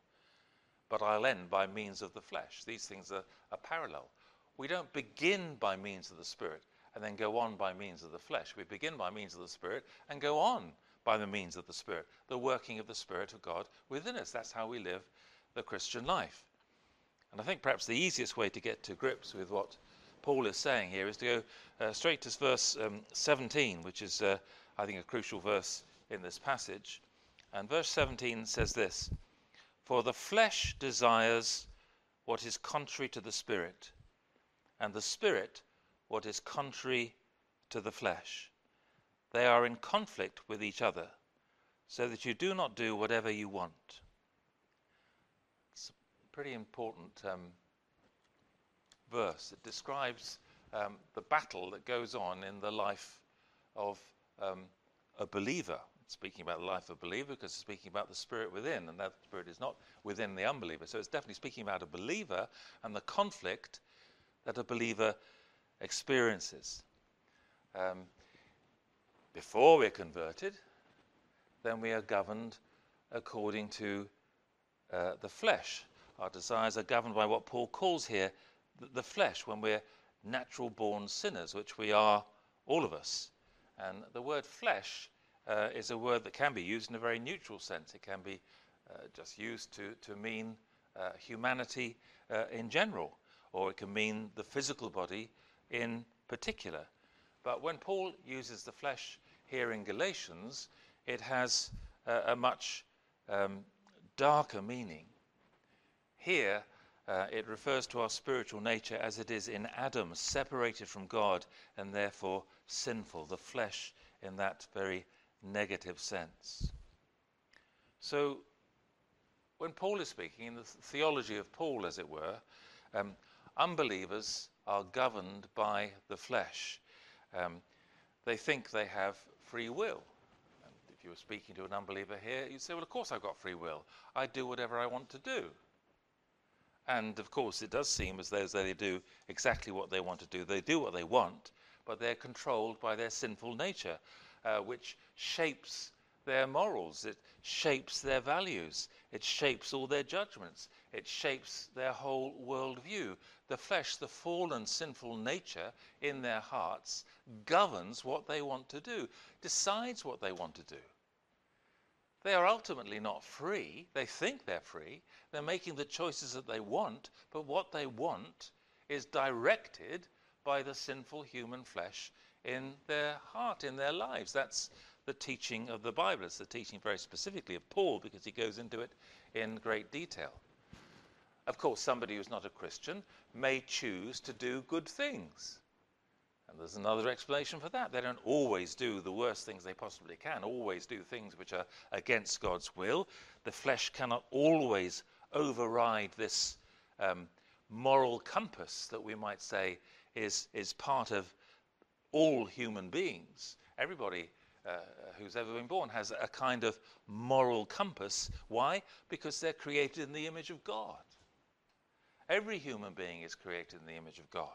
But 0.91 1.01
I'll 1.01 1.25
end 1.25 1.49
by 1.49 1.67
means 1.67 2.01
of 2.01 2.13
the 2.13 2.19
flesh. 2.19 2.65
These 2.65 2.85
things 2.85 3.13
are, 3.13 3.23
are 3.53 3.57
parallel. 3.57 4.09
We 4.57 4.67
don't 4.67 4.91
begin 4.91 5.55
by 5.55 5.77
means 5.77 6.11
of 6.11 6.17
the 6.17 6.25
Spirit 6.25 6.63
and 6.93 7.01
then 7.01 7.15
go 7.15 7.37
on 7.37 7.55
by 7.55 7.71
means 7.71 8.03
of 8.03 8.11
the 8.11 8.19
flesh. 8.19 8.55
We 8.57 8.63
begin 8.63 8.97
by 8.97 9.09
means 9.09 9.33
of 9.33 9.39
the 9.39 9.47
Spirit 9.47 9.85
and 10.09 10.19
go 10.19 10.37
on 10.37 10.73
by 11.05 11.17
the 11.17 11.25
means 11.25 11.55
of 11.55 11.65
the 11.65 11.71
Spirit, 11.71 12.07
the 12.27 12.37
working 12.37 12.77
of 12.77 12.87
the 12.87 12.93
Spirit 12.93 13.31
of 13.31 13.41
God 13.41 13.67
within 13.87 14.17
us. 14.17 14.31
That's 14.31 14.51
how 14.51 14.67
we 14.67 14.79
live 14.79 15.01
the 15.53 15.63
Christian 15.63 16.05
life. 16.05 16.43
And 17.31 17.39
I 17.39 17.45
think 17.45 17.61
perhaps 17.61 17.85
the 17.85 17.95
easiest 17.95 18.35
way 18.35 18.49
to 18.49 18.59
get 18.59 18.83
to 18.83 18.93
grips 18.93 19.33
with 19.33 19.49
what 19.49 19.77
Paul 20.21 20.45
is 20.45 20.57
saying 20.57 20.89
here 20.91 21.07
is 21.07 21.15
to 21.17 21.25
go 21.25 21.85
uh, 21.85 21.93
straight 21.93 22.19
to 22.23 22.37
verse 22.37 22.75
um, 22.81 22.99
17, 23.13 23.81
which 23.81 24.01
is, 24.01 24.21
uh, 24.21 24.39
I 24.77 24.85
think, 24.85 24.99
a 24.99 25.03
crucial 25.03 25.39
verse 25.39 25.83
in 26.09 26.21
this 26.21 26.37
passage. 26.37 27.01
And 27.53 27.69
verse 27.69 27.87
17 27.87 28.45
says 28.45 28.73
this 28.73 29.09
For 29.83 30.03
the 30.03 30.13
flesh 30.13 30.75
desires 30.79 31.67
what 32.25 32.45
is 32.45 32.57
contrary 32.57 33.09
to 33.09 33.21
the 33.21 33.31
Spirit 33.31 33.91
and 34.79 34.93
the 34.93 35.01
Spirit 35.01 35.61
what 36.07 36.25
is 36.25 36.39
contrary 36.39 37.15
to 37.69 37.81
the 37.81 37.91
flesh. 37.91 38.51
They 39.31 39.45
are 39.45 39.65
in 39.65 39.77
conflict 39.77 40.41
with 40.49 40.61
each 40.61 40.81
other, 40.81 41.07
so 41.87 42.07
that 42.09 42.25
you 42.25 42.33
do 42.33 42.53
not 42.53 42.75
do 42.75 42.95
whatever 42.95 43.31
you 43.31 43.47
want. 43.47 44.01
It's 45.73 45.89
a 45.89 46.35
pretty 46.35 46.53
important 46.53 47.21
um, 47.25 47.39
verse. 49.11 49.53
It 49.53 49.63
describes 49.63 50.39
um, 50.73 50.97
the 51.13 51.21
battle 51.21 51.71
that 51.71 51.85
goes 51.85 52.13
on 52.13 52.43
in 52.43 52.59
the 52.59 52.71
life 52.71 53.21
of 53.75 53.99
um, 54.41 54.63
a 55.17 55.25
believer. 55.25 55.79
Speaking 56.11 56.41
about 56.41 56.59
the 56.59 56.65
life 56.65 56.89
of 56.89 56.97
a 56.97 57.05
believer, 57.05 57.35
because 57.35 57.53
it's 57.53 57.55
speaking 57.55 57.89
about 57.89 58.09
the 58.09 58.15
spirit 58.15 58.51
within, 58.51 58.89
and 58.89 58.99
that 58.99 59.13
spirit 59.23 59.47
is 59.47 59.61
not 59.61 59.77
within 60.03 60.35
the 60.35 60.43
unbeliever. 60.43 60.85
So 60.85 60.99
it's 60.99 61.07
definitely 61.07 61.35
speaking 61.35 61.63
about 61.63 61.83
a 61.83 61.85
believer 61.85 62.49
and 62.83 62.93
the 62.93 63.01
conflict 63.01 63.79
that 64.43 64.57
a 64.57 64.63
believer 64.65 65.15
experiences. 65.79 66.83
Um, 67.75 67.99
before 69.33 69.77
we're 69.77 69.89
converted, 69.89 70.53
then 71.63 71.79
we 71.79 71.93
are 71.93 72.01
governed 72.01 72.57
according 73.13 73.69
to 73.69 74.05
uh, 74.91 75.13
the 75.21 75.29
flesh. 75.29 75.85
Our 76.19 76.29
desires 76.29 76.77
are 76.77 76.83
governed 76.83 77.15
by 77.15 77.25
what 77.25 77.45
Paul 77.45 77.67
calls 77.67 78.05
here 78.05 78.33
the, 78.81 78.89
the 78.95 79.03
flesh, 79.03 79.47
when 79.47 79.61
we're 79.61 79.81
natural 80.25 80.71
born 80.71 81.07
sinners, 81.07 81.55
which 81.55 81.77
we 81.77 81.93
are, 81.93 82.21
all 82.65 82.83
of 82.83 82.91
us. 82.91 83.29
And 83.79 83.99
the 84.11 84.21
word 84.21 84.45
flesh 84.45 85.09
uh, 85.47 85.69
is 85.73 85.91
a 85.91 85.97
word 85.97 86.23
that 86.23 86.33
can 86.33 86.53
be 86.53 86.61
used 86.61 86.89
in 86.89 86.95
a 86.95 86.99
very 86.99 87.19
neutral 87.19 87.59
sense. 87.59 87.93
It 87.93 88.01
can 88.01 88.21
be 88.21 88.39
uh, 88.89 88.99
just 89.13 89.37
used 89.37 89.73
to, 89.73 89.93
to 90.01 90.15
mean 90.15 90.55
uh, 90.95 91.11
humanity 91.17 91.97
uh, 92.29 92.45
in 92.51 92.69
general 92.69 93.17
or 93.53 93.71
it 93.71 93.77
can 93.77 93.93
mean 93.93 94.29
the 94.35 94.43
physical 94.43 94.89
body 94.89 95.29
in 95.69 96.05
particular. 96.27 96.85
But 97.43 97.61
when 97.61 97.77
Paul 97.77 98.13
uses 98.25 98.63
the 98.63 98.71
flesh 98.71 99.19
here 99.45 99.71
in 99.71 99.83
Galatians, 99.83 100.69
it 101.07 101.19
has 101.21 101.71
a 102.05 102.35
much 102.35 102.85
um, 103.27 103.65
darker 104.15 104.61
meaning. 104.61 105.05
Here, 106.17 106.63
uh, 107.07 107.27
it 107.31 107.47
refers 107.47 107.87
to 107.87 107.99
our 108.01 108.09
spiritual 108.09 108.61
nature 108.61 108.97
as 108.97 109.19
it 109.19 109.31
is 109.31 109.47
in 109.47 109.65
Adam, 109.75 110.13
separated 110.13 110.87
from 110.87 111.07
God 111.07 111.45
and 111.77 111.93
therefore 111.93 112.43
sinful, 112.67 113.25
the 113.25 113.37
flesh 113.37 113.93
in 114.21 114.37
that 114.37 114.65
very 114.73 115.05
negative 115.43 115.99
sense. 115.99 116.71
So, 117.99 118.39
when 119.57 119.71
Paul 119.71 120.01
is 120.01 120.09
speaking, 120.09 120.47
in 120.47 120.55
the 120.55 120.63
theology 120.63 121.37
of 121.37 121.51
Paul, 121.51 121.85
as 121.85 121.99
it 121.99 122.09
were, 122.09 122.35
um, 122.93 123.15
Unbelievers 123.57 124.49
are 124.65 124.83
governed 124.83 125.47
by 125.55 125.91
the 126.07 126.15
flesh. 126.15 126.79
Um, 127.33 127.61
they 128.25 128.37
think 128.37 128.69
they 128.69 128.85
have 128.85 129.17
free 129.43 129.69
will. 129.69 130.01
And 130.63 130.73
if 130.97 131.03
you 131.03 131.09
were 131.09 131.15
speaking 131.15 131.53
to 131.55 131.65
an 131.65 131.73
unbeliever 131.73 132.17
here, 132.23 132.47
you'd 132.49 132.61
say, 132.61 132.73
Well, 132.73 132.83
of 132.83 132.89
course 132.89 133.11
I've 133.11 133.21
got 133.21 133.37
free 133.37 133.55
will. 133.55 133.83
I 134.15 134.25
do 134.25 134.45
whatever 134.45 134.79
I 134.79 134.85
want 134.85 135.09
to 135.09 135.19
do. 135.19 135.45
And 136.87 137.19
of 137.19 137.29
course, 137.29 137.61
it 137.61 137.69
does 137.69 137.89
seem 137.89 138.19
as 138.19 138.29
though 138.29 138.47
they 138.47 138.73
do 138.73 139.01
exactly 139.27 139.71
what 139.71 139.89
they 139.89 139.99
want 139.99 140.19
to 140.21 140.27
do. 140.27 140.45
They 140.45 140.61
do 140.61 140.79
what 140.79 140.93
they 140.93 141.03
want, 141.03 141.51
but 141.85 141.99
they're 141.99 142.15
controlled 142.15 142.79
by 142.79 142.95
their 142.95 143.09
sinful 143.09 143.55
nature, 143.55 143.99
uh, 144.43 144.59
which 144.59 144.97
shapes 145.15 145.91
their 146.25 146.45
morals, 146.45 147.05
it 147.05 147.17
shapes 147.41 148.01
their 148.01 148.21
values, 148.21 148.89
it 149.11 149.23
shapes 149.23 149.73
all 149.73 149.87
their 149.87 150.03
judgments, 150.03 150.69
it 150.93 151.07
shapes 151.07 151.69
their 151.75 151.91
whole 151.91 152.33
worldview. 152.45 153.17
The 153.47 153.57
flesh, 153.57 153.95
the 153.95 154.07
fallen, 154.07 154.65
sinful 154.65 155.17
nature 155.17 155.73
in 156.01 156.21
their 156.21 156.39
hearts, 156.39 157.05
governs 157.45 158.05
what 158.05 158.27
they 158.27 158.41
want 158.41 158.69
to 158.69 158.79
do, 158.79 159.09
decides 159.41 160.05
what 160.05 160.21
they 160.21 160.31
want 160.31 160.55
to 160.55 160.63
do. 160.63 160.81
They 162.23 162.35
are 162.35 162.45
ultimately 162.45 162.99
not 162.99 163.23
free. 163.23 163.87
They 163.93 164.05
think 164.05 164.45
they're 164.45 164.59
free. 164.59 165.01
They're 165.31 165.41
making 165.41 165.75
the 165.75 165.85
choices 165.85 166.33
that 166.33 166.45
they 166.45 166.59
want, 166.59 167.09
but 167.31 167.45
what 167.45 167.71
they 167.71 167.87
want 167.87 168.51
is 168.89 169.05
directed 169.05 170.07
by 170.43 170.61
the 170.61 170.75
sinful 170.75 171.23
human 171.23 171.63
flesh 171.63 172.11
in 172.45 172.73
their 172.87 173.15
heart, 173.33 173.63
in 173.63 173.75
their 173.75 173.93
lives. 173.93 174.31
That's 174.31 174.69
the 175.05 175.13
teaching 175.13 175.69
of 175.69 175.83
the 175.83 175.91
Bible. 175.91 176.25
It's 176.25 176.37
the 176.37 176.45
teaching 176.45 176.79
very 176.79 176.97
specifically 176.97 177.55
of 177.55 177.69
Paul 177.69 177.99
because 177.99 178.23
he 178.23 178.31
goes 178.31 178.57
into 178.57 178.81
it 178.81 178.91
in 179.33 179.55
great 179.55 179.91
detail. 179.91 180.31
Of 181.47 181.57
course, 181.57 181.79
somebody 181.79 182.15
who's 182.15 182.29
not 182.29 182.45
a 182.45 182.49
Christian 182.49 183.03
may 183.33 183.61
choose 183.61 184.19
to 184.21 184.33
do 184.33 184.61
good 184.67 184.87
things. 184.87 185.59
And 186.49 186.59
there's 186.59 186.75
another 186.75 187.09
explanation 187.09 187.59
for 187.59 187.69
that. 187.69 187.91
They 187.91 188.01
don't 188.01 188.19
always 188.25 188.75
do 188.75 189.01
the 189.01 189.11
worst 189.11 189.45
things 189.45 189.63
they 189.63 189.73
possibly 189.73 190.17
can, 190.17 190.43
always 190.43 190.85
do 190.85 191.01
things 191.01 191.37
which 191.37 191.53
are 191.53 191.65
against 191.91 192.41
God's 192.41 192.75
will. 192.75 193.07
The 193.43 193.51
flesh 193.51 193.89
cannot 193.89 194.25
always 194.31 195.03
override 195.33 196.11
this 196.17 196.57
um, 196.99 197.27
moral 197.69 198.19
compass 198.19 198.87
that 198.87 199.01
we 199.01 199.15
might 199.15 199.41
say 199.41 199.79
is, 200.13 200.47
is 200.53 200.73
part 200.73 201.11
of 201.11 201.33
all 202.11 202.45
human 202.45 202.89
beings, 202.89 203.57
everybody 203.77 204.29
uh, 204.65 204.79
who's 205.17 205.35
ever 205.35 205.53
been 205.53 205.67
born 205.67 205.89
has 205.89 206.11
a 206.11 206.27
kind 206.27 206.63
of 206.63 206.77
moral 207.07 207.65
compass. 207.65 208.29
Why? 208.47 208.81
Because 209.09 209.39
they're 209.39 209.53
created 209.53 210.03
in 210.07 210.13
the 210.13 210.27
image 210.27 210.49
of 210.49 210.63
God. 210.63 210.97
Every 212.29 212.57
human 212.57 212.93
being 212.93 213.23
is 213.23 213.35
created 213.35 213.79
in 213.81 213.85
the 213.85 213.97
image 213.97 214.19
of 214.19 214.29
God. 214.29 214.49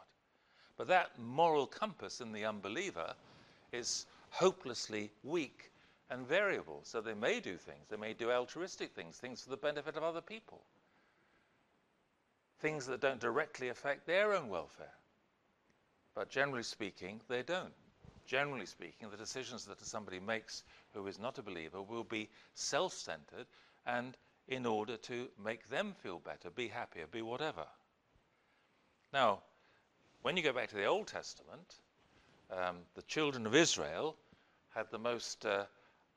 But 0.76 0.88
that 0.88 1.18
moral 1.18 1.66
compass 1.66 2.20
in 2.20 2.32
the 2.32 2.44
unbeliever 2.44 3.14
is 3.72 4.06
hopelessly 4.30 5.10
weak 5.22 5.70
and 6.10 6.26
variable. 6.26 6.80
So 6.84 7.00
they 7.00 7.14
may 7.14 7.40
do 7.40 7.56
things, 7.56 7.88
they 7.90 7.96
may 7.96 8.12
do 8.12 8.30
altruistic 8.30 8.94
things, 8.94 9.16
things 9.16 9.42
for 9.42 9.50
the 9.50 9.56
benefit 9.56 9.96
of 9.96 10.02
other 10.02 10.20
people, 10.20 10.62
things 12.60 12.86
that 12.86 13.00
don't 13.00 13.20
directly 13.20 13.68
affect 13.68 14.06
their 14.06 14.34
own 14.34 14.48
welfare. 14.48 14.94
But 16.16 16.30
generally 16.30 16.62
speaking, 16.62 17.20
they 17.28 17.42
don't. 17.42 17.74
Generally 18.24 18.66
speaking, 18.66 19.10
the 19.10 19.18
decisions 19.18 19.66
that 19.66 19.84
somebody 19.84 20.18
makes 20.18 20.64
who 20.94 21.06
is 21.06 21.18
not 21.18 21.36
a 21.36 21.42
believer 21.42 21.82
will 21.82 22.04
be 22.04 22.30
self 22.54 22.94
centered 22.94 23.46
and 23.84 24.16
in 24.48 24.64
order 24.64 24.96
to 24.96 25.28
make 25.38 25.68
them 25.68 25.94
feel 26.02 26.18
better, 26.18 26.48
be 26.48 26.68
happier, 26.68 27.06
be 27.06 27.20
whatever. 27.20 27.66
Now, 29.12 29.42
when 30.22 30.38
you 30.38 30.42
go 30.42 30.54
back 30.54 30.70
to 30.70 30.76
the 30.76 30.86
Old 30.86 31.06
Testament, 31.06 31.80
um, 32.50 32.78
the 32.94 33.02
children 33.02 33.46
of 33.46 33.54
Israel 33.54 34.16
had 34.74 34.90
the 34.90 34.98
most 34.98 35.44
uh, 35.44 35.66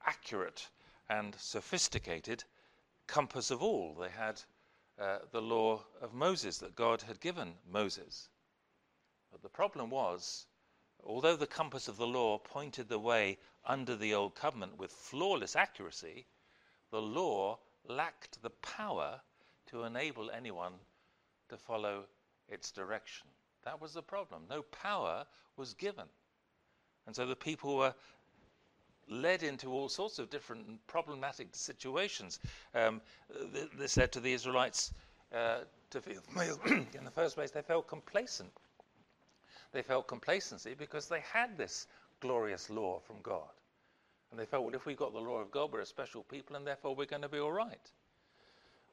accurate 0.06 0.70
and 1.10 1.36
sophisticated 1.36 2.46
compass 3.06 3.52
of 3.52 3.62
all. 3.62 3.96
They 4.00 4.10
had 4.10 4.42
uh, 4.98 5.20
the 5.32 5.42
law 5.42 5.84
of 6.02 6.14
Moses 6.14 6.58
that 6.60 6.76
God 6.76 7.02
had 7.02 7.20
given 7.20 7.54
Moses. 7.70 8.30
But 9.32 9.42
the 9.42 9.50
problem 9.50 9.90
was, 9.90 10.46
although 11.04 11.36
the 11.36 11.48
compass 11.48 11.88
of 11.88 11.98
the 11.98 12.08
law 12.08 12.38
pointed 12.38 12.90
the 12.90 13.00
way 13.00 13.38
under 13.66 13.96
the 13.96 14.14
Old 14.14 14.36
Covenant 14.36 14.78
with 14.78 14.92
flawless 14.92 15.56
accuracy, 15.56 16.26
the 16.92 17.02
law 17.02 17.60
lacked 17.88 18.42
the 18.42 18.50
power 18.50 19.22
to 19.68 19.84
enable 19.84 20.32
anyone 20.32 20.74
to 21.50 21.58
follow 21.58 22.06
its 22.48 22.72
direction. 22.72 23.28
That 23.64 23.80
was 23.80 23.94
the 23.94 24.02
problem. 24.02 24.44
No 24.50 24.64
power 24.64 25.26
was 25.58 25.74
given. 25.74 26.08
And 27.06 27.16
so 27.16 27.26
the 27.26 27.36
people 27.36 27.78
were 27.78 27.94
led 29.08 29.44
into 29.44 29.72
all 29.72 29.90
sorts 29.90 30.20
of 30.20 30.30
different 30.30 30.86
problematic 30.88 31.50
situations. 31.52 32.40
Um, 32.74 33.02
this 33.78 33.98
led 33.98 34.12
to 34.14 34.20
the 34.20 34.34
Israelites 34.34 34.94
uh, 35.34 35.60
to 35.90 36.02
feel, 36.02 36.22
in 36.66 37.04
the 37.04 37.12
first 37.12 37.36
place, 37.36 37.52
they 37.52 37.62
felt 37.62 37.88
complacent. 37.88 38.52
They 39.72 39.82
felt 39.82 40.08
complacency 40.08 40.74
because 40.74 41.08
they 41.08 41.22
had 41.22 41.58
this 41.58 41.88
glorious 42.20 42.70
law 42.70 43.00
from 43.00 43.18
God. 43.22 43.50
And 44.32 44.40
they 44.40 44.46
felt, 44.46 44.66
well, 44.66 44.76
if 44.76 44.86
we've 44.86 44.98
got 44.98 45.14
the 45.14 45.20
law 45.20 45.38
of 45.38 45.52
God, 45.52 45.72
we're 45.72 45.82
a 45.82 45.86
special 45.86 46.24
people, 46.24 46.56
and 46.56 46.66
therefore 46.66 46.96
we're 46.96 47.06
going 47.06 47.22
to 47.22 47.30
be 47.30 47.40
all 47.40 47.52
right. 47.52 47.92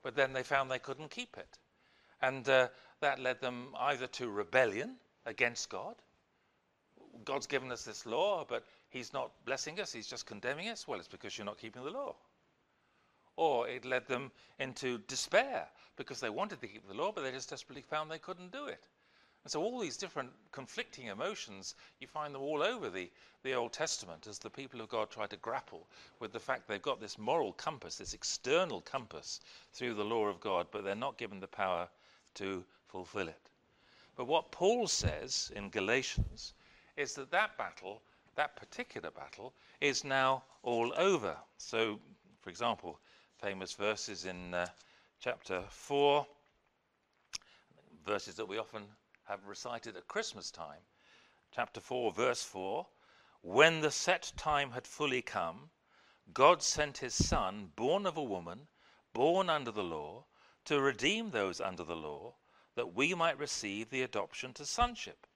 But 0.03 0.17
then 0.17 0.33
they 0.33 0.43
found 0.43 0.71
they 0.71 0.79
couldn't 0.79 1.11
keep 1.11 1.37
it. 1.37 1.59
And 2.23 2.49
uh, 2.49 2.69
that 3.01 3.19
led 3.19 3.41
them 3.41 3.69
either 3.79 4.07
to 4.07 4.31
rebellion 4.31 4.97
against 5.27 5.69
God. 5.69 5.95
God's 7.25 7.47
given 7.47 7.73
us 7.73 7.85
this 7.85 8.07
law, 8.07 8.45
but 8.49 8.65
He's 8.89 9.13
not 9.13 9.31
blessing 9.45 9.81
us, 9.81 9.93
He's 9.93 10.07
just 10.07 10.27
condemning 10.27 10.69
us. 10.69 10.87
Well, 10.87 10.99
it's 10.99 11.09
because 11.09 11.37
you're 11.37 11.45
not 11.45 11.59
keeping 11.59 11.85
the 11.85 11.91
law. 11.91 12.15
Or 13.37 13.69
it 13.69 13.85
led 13.85 14.07
them 14.09 14.31
into 14.59 14.99
despair 15.09 15.67
because 15.97 16.21
they 16.21 16.31
wanted 16.31 16.61
to 16.61 16.67
keep 16.67 16.87
the 16.89 16.95
law, 16.95 17.13
but 17.13 17.23
they 17.23 17.33
just 17.33 17.51
desperately 17.51 17.83
found 17.83 18.11
they 18.11 18.19
couldn't 18.19 18.53
do 18.53 18.67
it. 18.67 18.83
And 19.47 19.51
so, 19.53 19.63
all 19.63 19.79
these 19.79 19.97
different 19.97 20.33
conflicting 20.51 21.07
emotions, 21.07 21.77
you 22.01 22.09
find 22.09 22.35
them 22.35 22.43
all 22.43 22.65
over 22.65 22.91
the, 22.91 23.09
the 23.45 23.55
Old 23.55 23.73
Testament 23.73 24.27
as 24.27 24.41
the 24.41 24.51
people 24.51 24.81
of 24.81 24.89
God 24.89 25.09
try 25.09 25.29
to 25.29 25.37
grapple 25.37 25.87
with 26.19 26.33
the 26.33 26.41
fact 26.41 26.67
they've 26.67 26.83
got 26.83 27.01
this 27.01 27.17
moral 27.17 27.53
compass, 27.53 27.95
this 27.95 28.13
external 28.13 28.81
compass 28.81 29.39
through 29.73 29.95
the 29.95 30.05
law 30.05 30.27
of 30.27 30.41
God, 30.41 30.67
but 30.73 30.83
they're 30.83 30.97
not 30.97 31.17
given 31.17 31.39
the 31.39 31.47
power 31.47 31.89
to 32.35 32.65
fulfill 32.89 33.29
it. 33.29 33.51
But 34.17 34.27
what 34.27 34.51
Paul 34.51 34.89
says 34.89 35.53
in 35.55 35.71
Galatians 35.71 36.55
is 36.97 37.15
that 37.15 37.31
that 37.31 37.57
battle, 37.57 38.03
that 38.35 38.57
particular 38.57 39.13
battle, 39.13 39.55
is 39.81 40.03
now 40.03 40.43
all 40.65 40.93
over. 40.97 41.37
So, 41.59 42.01
for 42.41 42.51
example, 42.51 42.99
famous 43.41 43.75
verses 43.75 44.25
in 44.25 44.55
uh, 44.55 44.67
chapter 45.21 45.63
4, 45.71 46.27
verses 48.05 48.35
that 48.35 48.49
we 48.49 48.59
often 48.59 48.83
have 49.29 49.47
recited 49.47 49.97
at 49.97 50.09
Christmas 50.09 50.51
time. 50.51 50.83
Chapter 51.53 51.81
4, 51.81 52.13
verse 52.13 52.43
4 52.43 52.87
When 53.41 53.81
the 53.81 53.91
set 53.91 54.33
time 54.37 54.71
had 54.71 54.87
fully 54.87 55.23
come, 55.23 55.71
God 56.33 56.63
sent 56.63 56.99
his 56.99 57.15
Son, 57.15 57.73
born 57.77 58.07
of 58.07 58.17
a 58.17 58.23
woman, 58.23 58.69
born 59.13 59.49
under 59.51 59.71
the 59.71 59.85
law 59.85 60.27
to 60.67 60.81
redeem 60.81 61.31
those 61.31 61.61
under 61.61 61.85
the 61.85 61.97
law, 61.97 62.35
that 62.75 62.95
we 62.95 63.15
might 63.15 63.39
receive 63.39 63.91
the 63.91 64.03
adoption 64.03 64.53
to 64.55 64.67
sonship. 64.67 65.27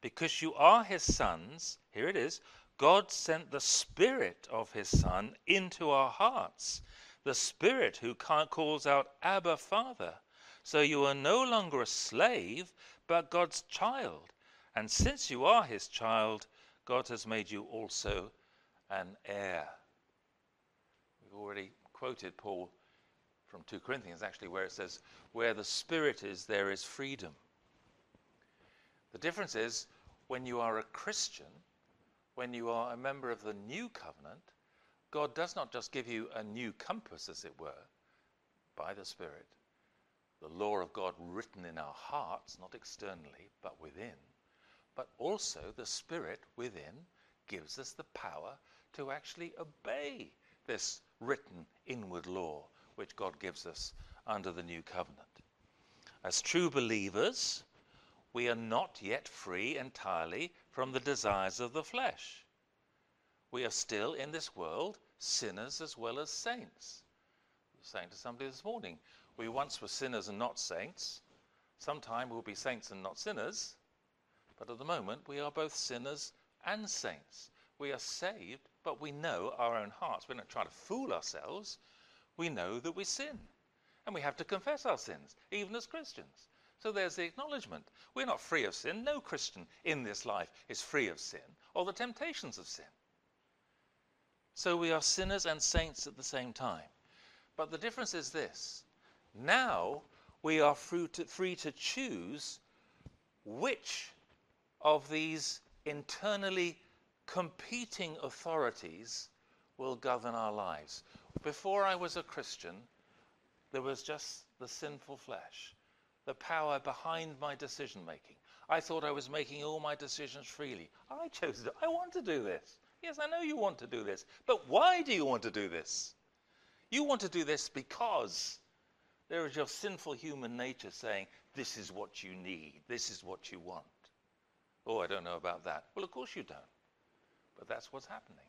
Because 0.00 0.42
you 0.42 0.54
are 0.54 0.84
his 0.84 1.02
sons, 1.02 1.78
here 1.90 2.08
it 2.08 2.16
is, 2.16 2.40
God 2.78 3.10
sent 3.12 3.50
the 3.50 3.60
Spirit 3.60 4.48
of 4.50 4.72
his 4.72 4.88
Son 4.88 5.36
into 5.46 5.90
our 5.90 6.10
hearts, 6.10 6.82
the 7.22 7.34
Spirit 7.34 7.98
who 7.98 8.14
calls 8.14 8.86
out, 8.86 9.12
Abba, 9.22 9.56
Father. 9.56 10.14
So 10.64 10.80
you 10.80 11.04
are 11.06 11.14
no 11.14 11.42
longer 11.42 11.82
a 11.82 11.86
slave, 11.86 12.72
but 13.06 13.30
God's 13.30 13.62
child. 13.62 14.32
And 14.74 14.90
since 14.90 15.30
you 15.30 15.44
are 15.44 15.64
his 15.64 15.88
child, 15.88 16.46
God 16.84 17.08
has 17.08 17.26
made 17.26 17.50
you 17.50 17.64
also 17.64 18.30
an 18.90 19.16
heir. 19.24 19.68
We've 21.22 21.38
already 21.38 21.72
quoted 21.92 22.36
Paul 22.36 22.70
from 23.48 23.62
2 23.66 23.80
Corinthians, 23.80 24.22
actually, 24.22 24.48
where 24.48 24.64
it 24.64 24.72
says, 24.72 25.00
Where 25.32 25.54
the 25.54 25.64
Spirit 25.64 26.22
is, 26.22 26.46
there 26.46 26.70
is 26.70 26.82
freedom. 26.82 27.32
The 29.12 29.18
difference 29.18 29.54
is 29.54 29.86
when 30.28 30.46
you 30.46 30.60
are 30.60 30.78
a 30.78 30.84
Christian, 30.84 31.46
when 32.34 32.54
you 32.54 32.70
are 32.70 32.94
a 32.94 32.96
member 32.96 33.30
of 33.30 33.42
the 33.42 33.52
new 33.52 33.90
covenant, 33.90 34.40
God 35.10 35.34
does 35.34 35.54
not 35.54 35.70
just 35.70 35.92
give 35.92 36.08
you 36.08 36.28
a 36.34 36.42
new 36.42 36.72
compass, 36.72 37.28
as 37.28 37.44
it 37.44 37.52
were, 37.60 37.84
by 38.74 38.94
the 38.94 39.04
Spirit, 39.04 39.46
the 40.42 40.48
law 40.48 40.78
of 40.78 40.92
God 40.92 41.14
written 41.18 41.64
in 41.64 41.78
our 41.78 41.94
hearts, 41.94 42.58
not 42.60 42.74
externally, 42.74 43.50
but 43.62 43.80
within, 43.80 44.16
but 44.96 45.08
also 45.16 45.72
the 45.76 45.86
Spirit 45.86 46.40
within 46.56 47.06
gives 47.46 47.78
us 47.78 47.92
the 47.92 48.04
power 48.04 48.58
to 48.94 49.12
actually 49.12 49.54
obey 49.58 50.32
this 50.66 51.00
written 51.20 51.64
inward 51.86 52.26
law 52.26 52.64
which 52.96 53.14
God 53.14 53.38
gives 53.38 53.66
us 53.66 53.94
under 54.26 54.50
the 54.50 54.62
new 54.62 54.82
covenant. 54.82 55.28
As 56.24 56.42
true 56.42 56.70
believers, 56.70 57.62
we 58.32 58.48
are 58.48 58.56
not 58.56 58.98
yet 59.00 59.28
free 59.28 59.78
entirely 59.78 60.52
from 60.70 60.92
the 60.92 61.00
desires 61.00 61.60
of 61.60 61.72
the 61.72 61.84
flesh. 61.84 62.44
We 63.50 63.64
are 63.64 63.70
still 63.70 64.14
in 64.14 64.32
this 64.32 64.56
world 64.56 64.98
sinners 65.18 65.80
as 65.80 65.96
well 65.96 66.18
as 66.18 66.30
saints. 66.30 67.02
I 67.74 67.78
was 67.78 67.88
saying 67.88 68.08
to 68.10 68.16
somebody 68.16 68.50
this 68.50 68.64
morning, 68.64 68.98
we 69.36 69.48
once 69.48 69.80
were 69.80 69.88
sinners 69.88 70.28
and 70.28 70.38
not 70.38 70.58
saints. 70.58 71.20
Sometime 71.78 72.28
we'll 72.28 72.42
be 72.42 72.54
saints 72.54 72.90
and 72.90 73.02
not 73.02 73.18
sinners. 73.18 73.76
But 74.58 74.70
at 74.70 74.78
the 74.78 74.84
moment, 74.84 75.28
we 75.28 75.40
are 75.40 75.50
both 75.50 75.74
sinners 75.74 76.32
and 76.64 76.88
saints. 76.88 77.50
We 77.78 77.92
are 77.92 77.98
saved, 77.98 78.68
but 78.84 79.00
we 79.00 79.10
know 79.10 79.54
our 79.58 79.76
own 79.76 79.90
hearts. 79.90 80.28
We 80.28 80.34
don't 80.34 80.48
try 80.48 80.64
to 80.64 80.70
fool 80.70 81.12
ourselves 81.12 81.78
we 82.36 82.48
know 82.48 82.80
that 82.80 82.92
we 82.92 83.04
sin. 83.04 83.38
And 84.06 84.14
we 84.14 84.20
have 84.22 84.36
to 84.36 84.44
confess 84.44 84.84
our 84.84 84.98
sins, 84.98 85.36
even 85.50 85.76
as 85.76 85.86
Christians. 85.86 86.48
So 86.80 86.90
there's 86.90 87.14
the 87.14 87.24
acknowledgement. 87.24 87.86
We're 88.14 88.26
not 88.26 88.40
free 88.40 88.64
of 88.64 88.74
sin. 88.74 89.04
No 89.04 89.20
Christian 89.20 89.68
in 89.84 90.02
this 90.02 90.26
life 90.26 90.48
is 90.68 90.82
free 90.82 91.06
of 91.08 91.20
sin 91.20 91.56
or 91.74 91.84
the 91.84 91.92
temptations 91.92 92.58
of 92.58 92.66
sin. 92.66 92.90
So 94.54 94.76
we 94.76 94.90
are 94.90 95.00
sinners 95.00 95.46
and 95.46 95.62
saints 95.62 96.06
at 96.06 96.16
the 96.16 96.24
same 96.24 96.52
time. 96.52 96.88
But 97.56 97.70
the 97.70 97.78
difference 97.78 98.12
is 98.12 98.30
this 98.30 98.82
now 99.34 100.02
we 100.42 100.60
are 100.60 100.74
free 100.74 101.08
to, 101.08 101.24
free 101.24 101.56
to 101.56 101.72
choose 101.72 102.58
which 103.44 104.10
of 104.80 105.08
these 105.08 105.60
internally 105.84 106.78
competing 107.26 108.16
authorities 108.22 109.28
will 109.78 109.96
govern 109.96 110.34
our 110.34 110.52
lives. 110.52 111.02
Before 111.42 111.84
I 111.84 111.94
was 111.94 112.16
a 112.16 112.22
Christian, 112.22 112.76
there 113.72 113.82
was 113.82 114.02
just 114.02 114.42
the 114.58 114.68
sinful 114.68 115.16
flesh, 115.16 115.74
the 116.26 116.34
power 116.34 116.78
behind 116.78 117.38
my 117.40 117.54
decision 117.54 118.04
making. 118.04 118.36
I 118.68 118.80
thought 118.80 119.04
I 119.04 119.10
was 119.10 119.28
making 119.28 119.64
all 119.64 119.80
my 119.80 119.94
decisions 119.94 120.46
freely. 120.46 120.90
I 121.10 121.28
chose 121.28 121.64
it. 121.64 121.72
I 121.82 121.88
want 121.88 122.12
to 122.12 122.22
do 122.22 122.42
this. 122.42 122.78
Yes, 123.02 123.18
I 123.20 123.26
know 123.26 123.40
you 123.40 123.56
want 123.56 123.78
to 123.78 123.86
do 123.86 124.04
this. 124.04 124.24
But 124.46 124.68
why 124.68 125.02
do 125.02 125.12
you 125.12 125.24
want 125.24 125.42
to 125.42 125.50
do 125.50 125.68
this? 125.68 126.14
You 126.90 127.02
want 127.02 127.20
to 127.22 127.28
do 127.28 127.44
this 127.44 127.68
because 127.68 128.58
there 129.32 129.46
is 129.46 129.56
your 129.56 129.66
sinful 129.66 130.12
human 130.12 130.58
nature 130.58 130.90
saying, 130.90 131.26
This 131.54 131.78
is 131.78 131.90
what 131.90 132.22
you 132.22 132.34
need. 132.34 132.82
This 132.86 133.08
is 133.08 133.24
what 133.24 133.50
you 133.50 133.58
want. 133.58 133.86
Oh, 134.86 134.98
I 134.98 135.06
don't 135.06 135.24
know 135.24 135.38
about 135.38 135.64
that. 135.64 135.84
Well, 135.94 136.04
of 136.04 136.10
course 136.10 136.36
you 136.36 136.42
don't. 136.42 136.58
But 137.58 137.66
that's 137.66 137.90
what's 137.90 138.04
happening. 138.04 138.44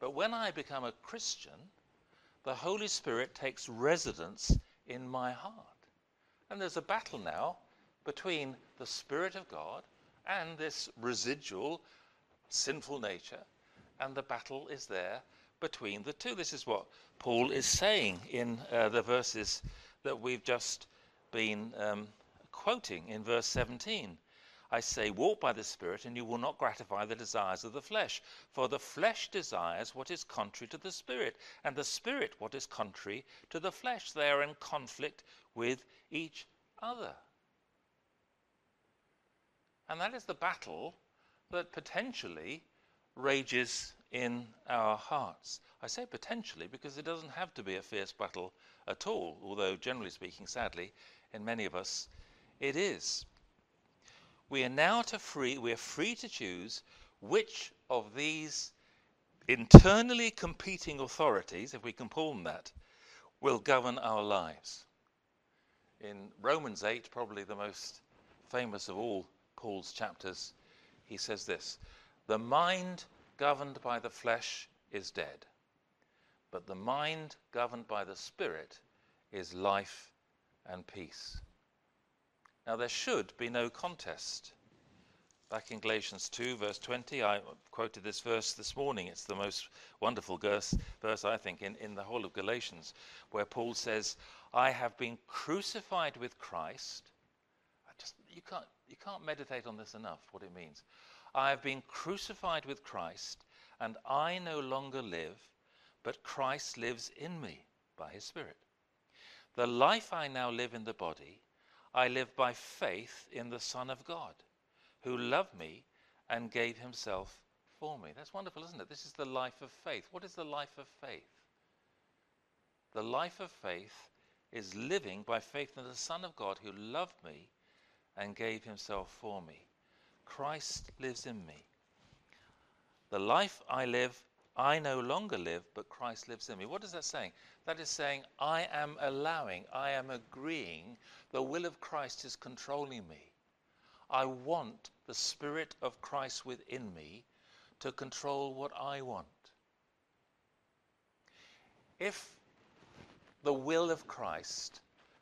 But 0.00 0.14
when 0.14 0.32
I 0.32 0.50
become 0.50 0.84
a 0.84 0.94
Christian, 1.02 1.60
the 2.44 2.54
Holy 2.54 2.88
Spirit 2.88 3.34
takes 3.34 3.68
residence 3.68 4.56
in 4.86 5.06
my 5.06 5.32
heart. 5.32 5.52
And 6.48 6.58
there's 6.58 6.78
a 6.78 6.82
battle 6.82 7.18
now 7.18 7.58
between 8.06 8.56
the 8.78 8.86
Spirit 8.86 9.34
of 9.34 9.46
God 9.50 9.82
and 10.26 10.56
this 10.56 10.88
residual 10.98 11.82
sinful 12.48 12.98
nature, 12.98 13.44
and 14.00 14.14
the 14.14 14.22
battle 14.22 14.68
is 14.68 14.86
there 14.86 15.20
between 15.60 16.02
the 16.02 16.12
two. 16.12 16.34
This 16.34 16.52
is 16.52 16.66
what 16.66 16.86
Paul 17.18 17.50
is 17.50 17.66
saying 17.66 18.20
in 18.30 18.58
uh, 18.70 18.88
the 18.88 19.02
verses 19.02 19.62
that 20.02 20.20
we've 20.20 20.44
just 20.44 20.86
been 21.30 21.72
um, 21.78 22.08
quoting 22.52 23.08
in 23.08 23.24
verse 23.24 23.46
17. 23.46 24.16
I 24.70 24.80
say, 24.80 25.10
walk 25.10 25.40
by 25.40 25.52
the 25.52 25.62
Spirit, 25.62 26.04
and 26.04 26.16
you 26.16 26.24
will 26.24 26.38
not 26.38 26.58
gratify 26.58 27.04
the 27.04 27.14
desires 27.14 27.62
of 27.62 27.72
the 27.72 27.82
flesh. 27.82 28.20
For 28.52 28.68
the 28.68 28.78
flesh 28.78 29.30
desires 29.30 29.94
what 29.94 30.10
is 30.10 30.24
contrary 30.24 30.68
to 30.68 30.78
the 30.78 30.90
Spirit, 30.90 31.36
and 31.62 31.76
the 31.76 31.84
Spirit 31.84 32.32
what 32.38 32.54
is 32.54 32.66
contrary 32.66 33.24
to 33.50 33.60
the 33.60 33.70
flesh. 33.70 34.12
They 34.12 34.30
are 34.30 34.42
in 34.42 34.56
conflict 34.60 35.22
with 35.54 35.84
each 36.10 36.46
other. 36.82 37.14
And 39.88 40.00
that 40.00 40.14
is 40.14 40.24
the 40.24 40.34
battle 40.34 40.96
that 41.50 41.72
potentially 41.72 42.64
rages 43.14 43.94
in 44.14 44.46
our 44.68 44.96
hearts. 44.96 45.60
I 45.82 45.88
say 45.88 46.06
potentially 46.06 46.68
because 46.68 46.96
it 46.96 47.04
doesn't 47.04 47.32
have 47.32 47.52
to 47.54 47.64
be 47.64 47.74
a 47.74 47.82
fierce 47.82 48.12
battle 48.12 48.52
at 48.86 49.08
all, 49.08 49.36
although, 49.42 49.74
generally 49.74 50.10
speaking, 50.10 50.46
sadly, 50.46 50.92
in 51.32 51.44
many 51.44 51.64
of 51.64 51.74
us, 51.74 52.08
it 52.60 52.76
is. 52.76 53.26
We 54.48 54.62
are 54.62 54.68
now 54.68 55.02
to 55.02 55.18
free, 55.18 55.58
we 55.58 55.72
are 55.72 55.76
free 55.76 56.14
to 56.14 56.28
choose 56.28 56.82
which 57.20 57.72
of 57.90 58.14
these 58.14 58.72
internally 59.48 60.30
competing 60.30 61.00
authorities, 61.00 61.74
if 61.74 61.82
we 61.82 61.92
can 61.92 62.08
call 62.08 62.34
them 62.34 62.44
that, 62.44 62.70
will 63.40 63.58
govern 63.58 63.98
our 63.98 64.22
lives. 64.22 64.84
In 66.00 66.30
Romans 66.40 66.84
8, 66.84 67.10
probably 67.10 67.42
the 67.42 67.56
most 67.56 68.00
famous 68.48 68.88
of 68.88 68.96
all 68.96 69.26
Paul's 69.56 69.92
chapters, 69.92 70.52
he 71.04 71.16
says 71.16 71.46
this 71.46 71.78
The 72.28 72.38
mind 72.38 73.06
governed 73.36 73.80
by 73.82 73.98
the 73.98 74.10
flesh 74.10 74.68
is 74.90 75.10
dead, 75.10 75.46
but 76.50 76.66
the 76.66 76.74
mind 76.74 77.36
governed 77.52 77.88
by 77.88 78.04
the 78.04 78.16
Spirit 78.16 78.78
is 79.32 79.54
life 79.54 80.12
and 80.66 80.86
peace. 80.86 81.40
Now, 82.66 82.76
there 82.76 82.88
should 82.88 83.36
be 83.36 83.50
no 83.50 83.68
contest. 83.68 84.54
Back 85.50 85.70
in 85.70 85.80
Galatians 85.80 86.28
2, 86.30 86.56
verse 86.56 86.78
20, 86.78 87.22
I 87.22 87.40
quoted 87.70 88.02
this 88.02 88.20
verse 88.20 88.54
this 88.54 88.74
morning. 88.74 89.08
It's 89.08 89.24
the 89.24 89.34
most 89.34 89.68
wonderful 90.00 90.38
verse, 90.38 90.74
verse 91.02 91.24
I 91.24 91.36
think, 91.36 91.60
in, 91.60 91.76
in 91.76 91.94
the 91.94 92.02
whole 92.02 92.24
of 92.24 92.32
Galatians, 92.32 92.94
where 93.30 93.44
Paul 93.44 93.74
says, 93.74 94.16
I 94.52 94.70
have 94.70 94.96
been 94.96 95.18
crucified 95.26 96.16
with 96.16 96.38
Christ. 96.38 97.10
I 97.86 97.92
just, 97.98 98.14
you 98.28 98.40
can't, 98.42 98.64
you 98.88 98.96
can't 99.04 99.24
meditate 99.24 99.66
on 99.66 99.76
this 99.76 99.94
enough, 99.94 100.20
what 100.32 100.42
it 100.42 100.54
means. 100.54 100.82
I 101.34 101.50
have 101.50 101.62
been 101.62 101.82
crucified 101.88 102.64
with 102.64 102.84
Christ, 102.84 103.44
and 103.80 103.96
I 104.06 104.38
no 104.38 104.60
longer 104.60 105.02
live, 105.02 105.36
but 106.02 106.22
Christ 106.22 106.78
lives 106.78 107.10
in 107.16 107.40
me 107.40 107.64
by 107.96 108.12
his 108.12 108.24
Spirit. 108.24 108.56
The 109.56 109.66
life 109.66 110.12
I 110.12 110.28
now 110.28 110.50
live 110.50 110.74
in 110.74 110.84
the 110.84 110.94
body, 110.94 111.40
I 111.94 112.08
live 112.08 112.34
by 112.36 112.52
faith 112.52 113.26
in 113.32 113.50
the 113.50 113.60
Son 113.60 113.90
of 113.90 114.04
God, 114.04 114.34
who 115.02 115.16
loved 115.16 115.58
me 115.58 115.84
and 116.28 116.50
gave 116.50 116.78
himself 116.78 117.40
for 117.78 117.98
me. 117.98 118.10
That's 118.16 118.34
wonderful, 118.34 118.64
isn't 118.64 118.80
it? 118.80 118.88
This 118.88 119.04
is 119.04 119.12
the 119.12 119.24
life 119.24 119.60
of 119.60 119.70
faith. 119.70 120.08
What 120.10 120.24
is 120.24 120.34
the 120.34 120.44
life 120.44 120.78
of 120.78 120.86
faith? 121.00 121.28
The 122.92 123.02
life 123.02 123.40
of 123.40 123.50
faith 123.50 124.08
is 124.52 124.74
living 124.74 125.22
by 125.26 125.40
faith 125.40 125.76
in 125.76 125.84
the 125.84 125.94
Son 125.94 126.24
of 126.24 126.36
God 126.36 126.58
who 126.62 126.72
loved 126.72 127.16
me 127.24 127.48
and 128.16 128.36
gave 128.36 128.64
himself 128.64 129.10
for 129.20 129.42
me. 129.42 129.66
Christ 130.24 130.90
lives 130.98 131.26
in 131.26 131.44
me. 131.46 131.64
The 133.10 133.18
life 133.18 133.62
I 133.68 133.84
live, 133.84 134.22
I 134.56 134.78
no 134.78 135.00
longer 135.00 135.38
live, 135.38 135.62
but 135.74 135.88
Christ 135.88 136.28
lives 136.28 136.48
in 136.48 136.58
me. 136.58 136.66
What 136.66 136.84
is 136.84 136.92
that 136.92 137.04
saying? 137.04 137.32
That 137.66 137.80
is 137.80 137.88
saying, 137.88 138.24
I 138.38 138.68
am 138.72 138.96
allowing, 139.00 139.64
I 139.72 139.90
am 139.90 140.10
agreeing, 140.10 140.96
the 141.30 141.42
will 141.42 141.64
of 141.64 141.80
Christ 141.80 142.24
is 142.24 142.36
controlling 142.36 143.06
me. 143.08 143.32
I 144.10 144.24
want 144.24 144.90
the 145.06 145.14
Spirit 145.14 145.74
of 145.82 146.00
Christ 146.00 146.44
within 146.44 146.92
me 146.94 147.24
to 147.80 147.92
control 147.92 148.54
what 148.54 148.72
I 148.78 149.02
want. 149.02 149.26
If 151.98 152.34
the 153.42 153.52
will 153.52 153.90
of 153.90 154.06
Christ 154.06 154.80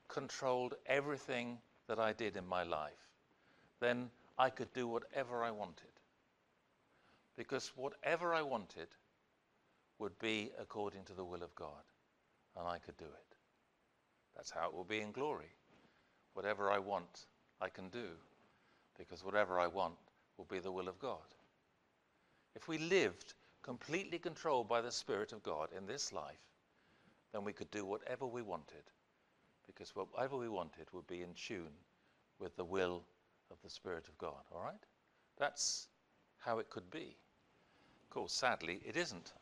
controlled 0.08 0.74
everything 0.86 1.58
that 1.86 1.98
I 1.98 2.12
did 2.12 2.36
in 2.36 2.46
my 2.46 2.62
life, 2.62 3.10
then 3.80 4.10
I 4.38 4.50
could 4.50 4.72
do 4.72 4.88
whatever 4.88 5.42
I 5.42 5.50
wanted. 5.50 5.92
Because 7.36 7.72
whatever 7.76 8.34
I 8.34 8.42
wanted 8.42 8.88
would 9.98 10.18
be 10.18 10.50
according 10.60 11.04
to 11.04 11.12
the 11.12 11.24
will 11.24 11.42
of 11.42 11.54
God, 11.54 11.84
and 12.56 12.66
I 12.66 12.78
could 12.78 12.96
do 12.96 13.04
it. 13.04 13.36
That's 14.36 14.50
how 14.50 14.68
it 14.68 14.74
will 14.74 14.84
be 14.84 15.00
in 15.00 15.12
glory. 15.12 15.52
Whatever 16.34 16.70
I 16.70 16.78
want, 16.78 17.26
I 17.60 17.68
can 17.68 17.88
do, 17.88 18.08
because 18.98 19.24
whatever 19.24 19.60
I 19.60 19.66
want 19.66 19.94
will 20.36 20.46
be 20.46 20.58
the 20.58 20.72
will 20.72 20.88
of 20.88 20.98
God. 20.98 21.18
If 22.54 22.68
we 22.68 22.78
lived 22.78 23.34
completely 23.62 24.18
controlled 24.18 24.68
by 24.68 24.80
the 24.80 24.90
Spirit 24.90 25.32
of 25.32 25.42
God 25.42 25.68
in 25.76 25.86
this 25.86 26.12
life, 26.12 26.40
then 27.32 27.44
we 27.44 27.52
could 27.52 27.70
do 27.70 27.84
whatever 27.84 28.26
we 28.26 28.42
wanted 28.42 28.82
because 29.66 29.94
whatever 29.94 30.36
we 30.36 30.48
wanted 30.48 30.86
would 30.92 31.06
be 31.06 31.22
in 31.22 31.32
tune 31.34 31.72
with 32.38 32.56
the 32.56 32.64
will 32.64 33.02
of 33.52 33.62
the 33.62 33.70
Spirit 33.70 34.08
of 34.08 34.18
God. 34.18 34.42
All 34.52 34.62
right? 34.62 34.74
That's 35.38 35.88
how 36.38 36.58
it 36.58 36.70
could 36.70 36.90
be. 36.90 37.16
Of 38.04 38.10
course, 38.10 38.32
sadly, 38.32 38.80
it 38.84 38.96
isn't 38.96 39.32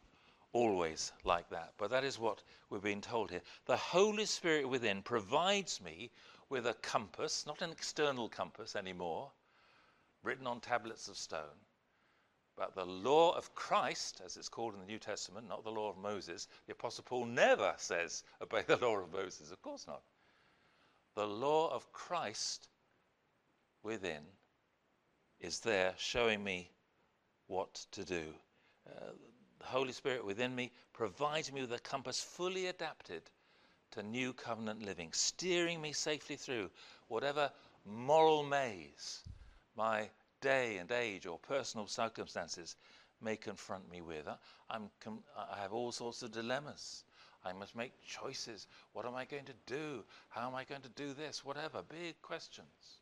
always 0.53 1.12
like 1.25 1.49
that, 1.51 1.73
but 1.79 1.90
that 1.90 2.05
is 2.05 2.18
what 2.18 2.42
we're 2.68 2.79
being 2.79 3.01
told 3.01 3.31
here. 3.31 3.42
The 3.66 3.77
Holy 3.77 4.27
Spirit 4.27 4.68
within 4.68 5.03
provides 5.03 5.81
me 5.81 6.11
with 6.49 6.66
a 6.66 6.75
compass, 6.75 7.46
not 7.46 7.62
an 7.62 7.70
external 7.70 8.29
compass 8.29 8.75
anymore, 8.77 9.31
written 10.23 10.46
on 10.46 10.61
tablets 10.61 11.09
of 11.09 11.16
stone, 11.16 11.64
but 12.57 12.75
the 12.75 12.85
law 12.85 13.35
of 13.37 13.55
Christ, 13.55 14.20
as 14.25 14.37
it's 14.37 14.49
called 14.49 14.75
in 14.75 14.81
the 14.81 14.87
New 14.87 14.99
Testament, 14.99 15.49
not 15.49 15.64
the 15.64 15.70
law 15.70 15.88
of 15.88 15.96
Moses. 15.96 16.46
The 16.66 16.73
Apostle 16.73 17.05
Paul 17.05 17.25
never 17.27 17.73
says, 17.79 18.25
obey 18.42 18.62
the 18.66 18.77
law 18.77 18.99
of 18.99 19.12
Moses. 19.12 19.51
Of 19.51 19.62
course 19.62 19.87
not. 19.87 20.03
The 21.14 21.27
law 21.27 21.73
of 21.73 21.90
Christ 21.92 22.68
within 23.83 24.23
is 25.40 25.61
there 25.61 25.95
showing 25.97 26.45
me 26.45 26.71
what 27.47 27.75
to 27.93 28.05
do. 28.05 28.23
Uh, 28.88 29.12
the 29.59 29.66
Holy 29.66 29.93
Spirit 29.93 30.25
within 30.25 30.55
me 30.55 30.71
provides 30.93 31.53
me 31.53 31.62
with 31.62 31.73
a 31.73 31.79
compass 31.79 32.21
fully 32.21 32.66
adapted 32.66 33.23
to 33.93 34.03
new 34.03 34.33
covenant 34.33 34.83
living, 34.83 35.11
steering 35.12 35.81
me 35.81 35.93
safely 35.93 36.37
through 36.37 36.71
whatever 37.09 37.51
moral 37.85 38.43
maze 38.43 39.21
my 39.77 40.09
day 40.40 40.77
and 40.77 40.93
age 40.93 41.27
or 41.27 41.38
personal 41.38 41.87
circumstances 41.87 42.77
may 43.21 43.37
confront 43.37 43.90
me 43.90 44.01
with. 44.01 44.27
I'm 44.69 44.90
com- 45.01 45.25
I 45.37 45.59
have 45.59 45.73
all 45.73 45.93
sorts 45.93 46.23
of 46.23 46.33
dilemmas. 46.33 47.05
I 47.45 47.53
must 47.53 47.75
make 47.75 47.93
choices. 48.07 48.66
What 48.93 49.07
am 49.07 49.14
I 49.14 49.25
going 49.25 49.47
to 49.47 49.55
do? 49.66 50.05
How 50.29 50.47
am 50.47 50.55
I 50.55 50.64
going 50.64 50.83
to 50.83 50.88
do 50.90 51.14
this? 51.14 51.45
Whatever. 51.45 51.83
Big 51.83 52.21
questions. 52.23 53.00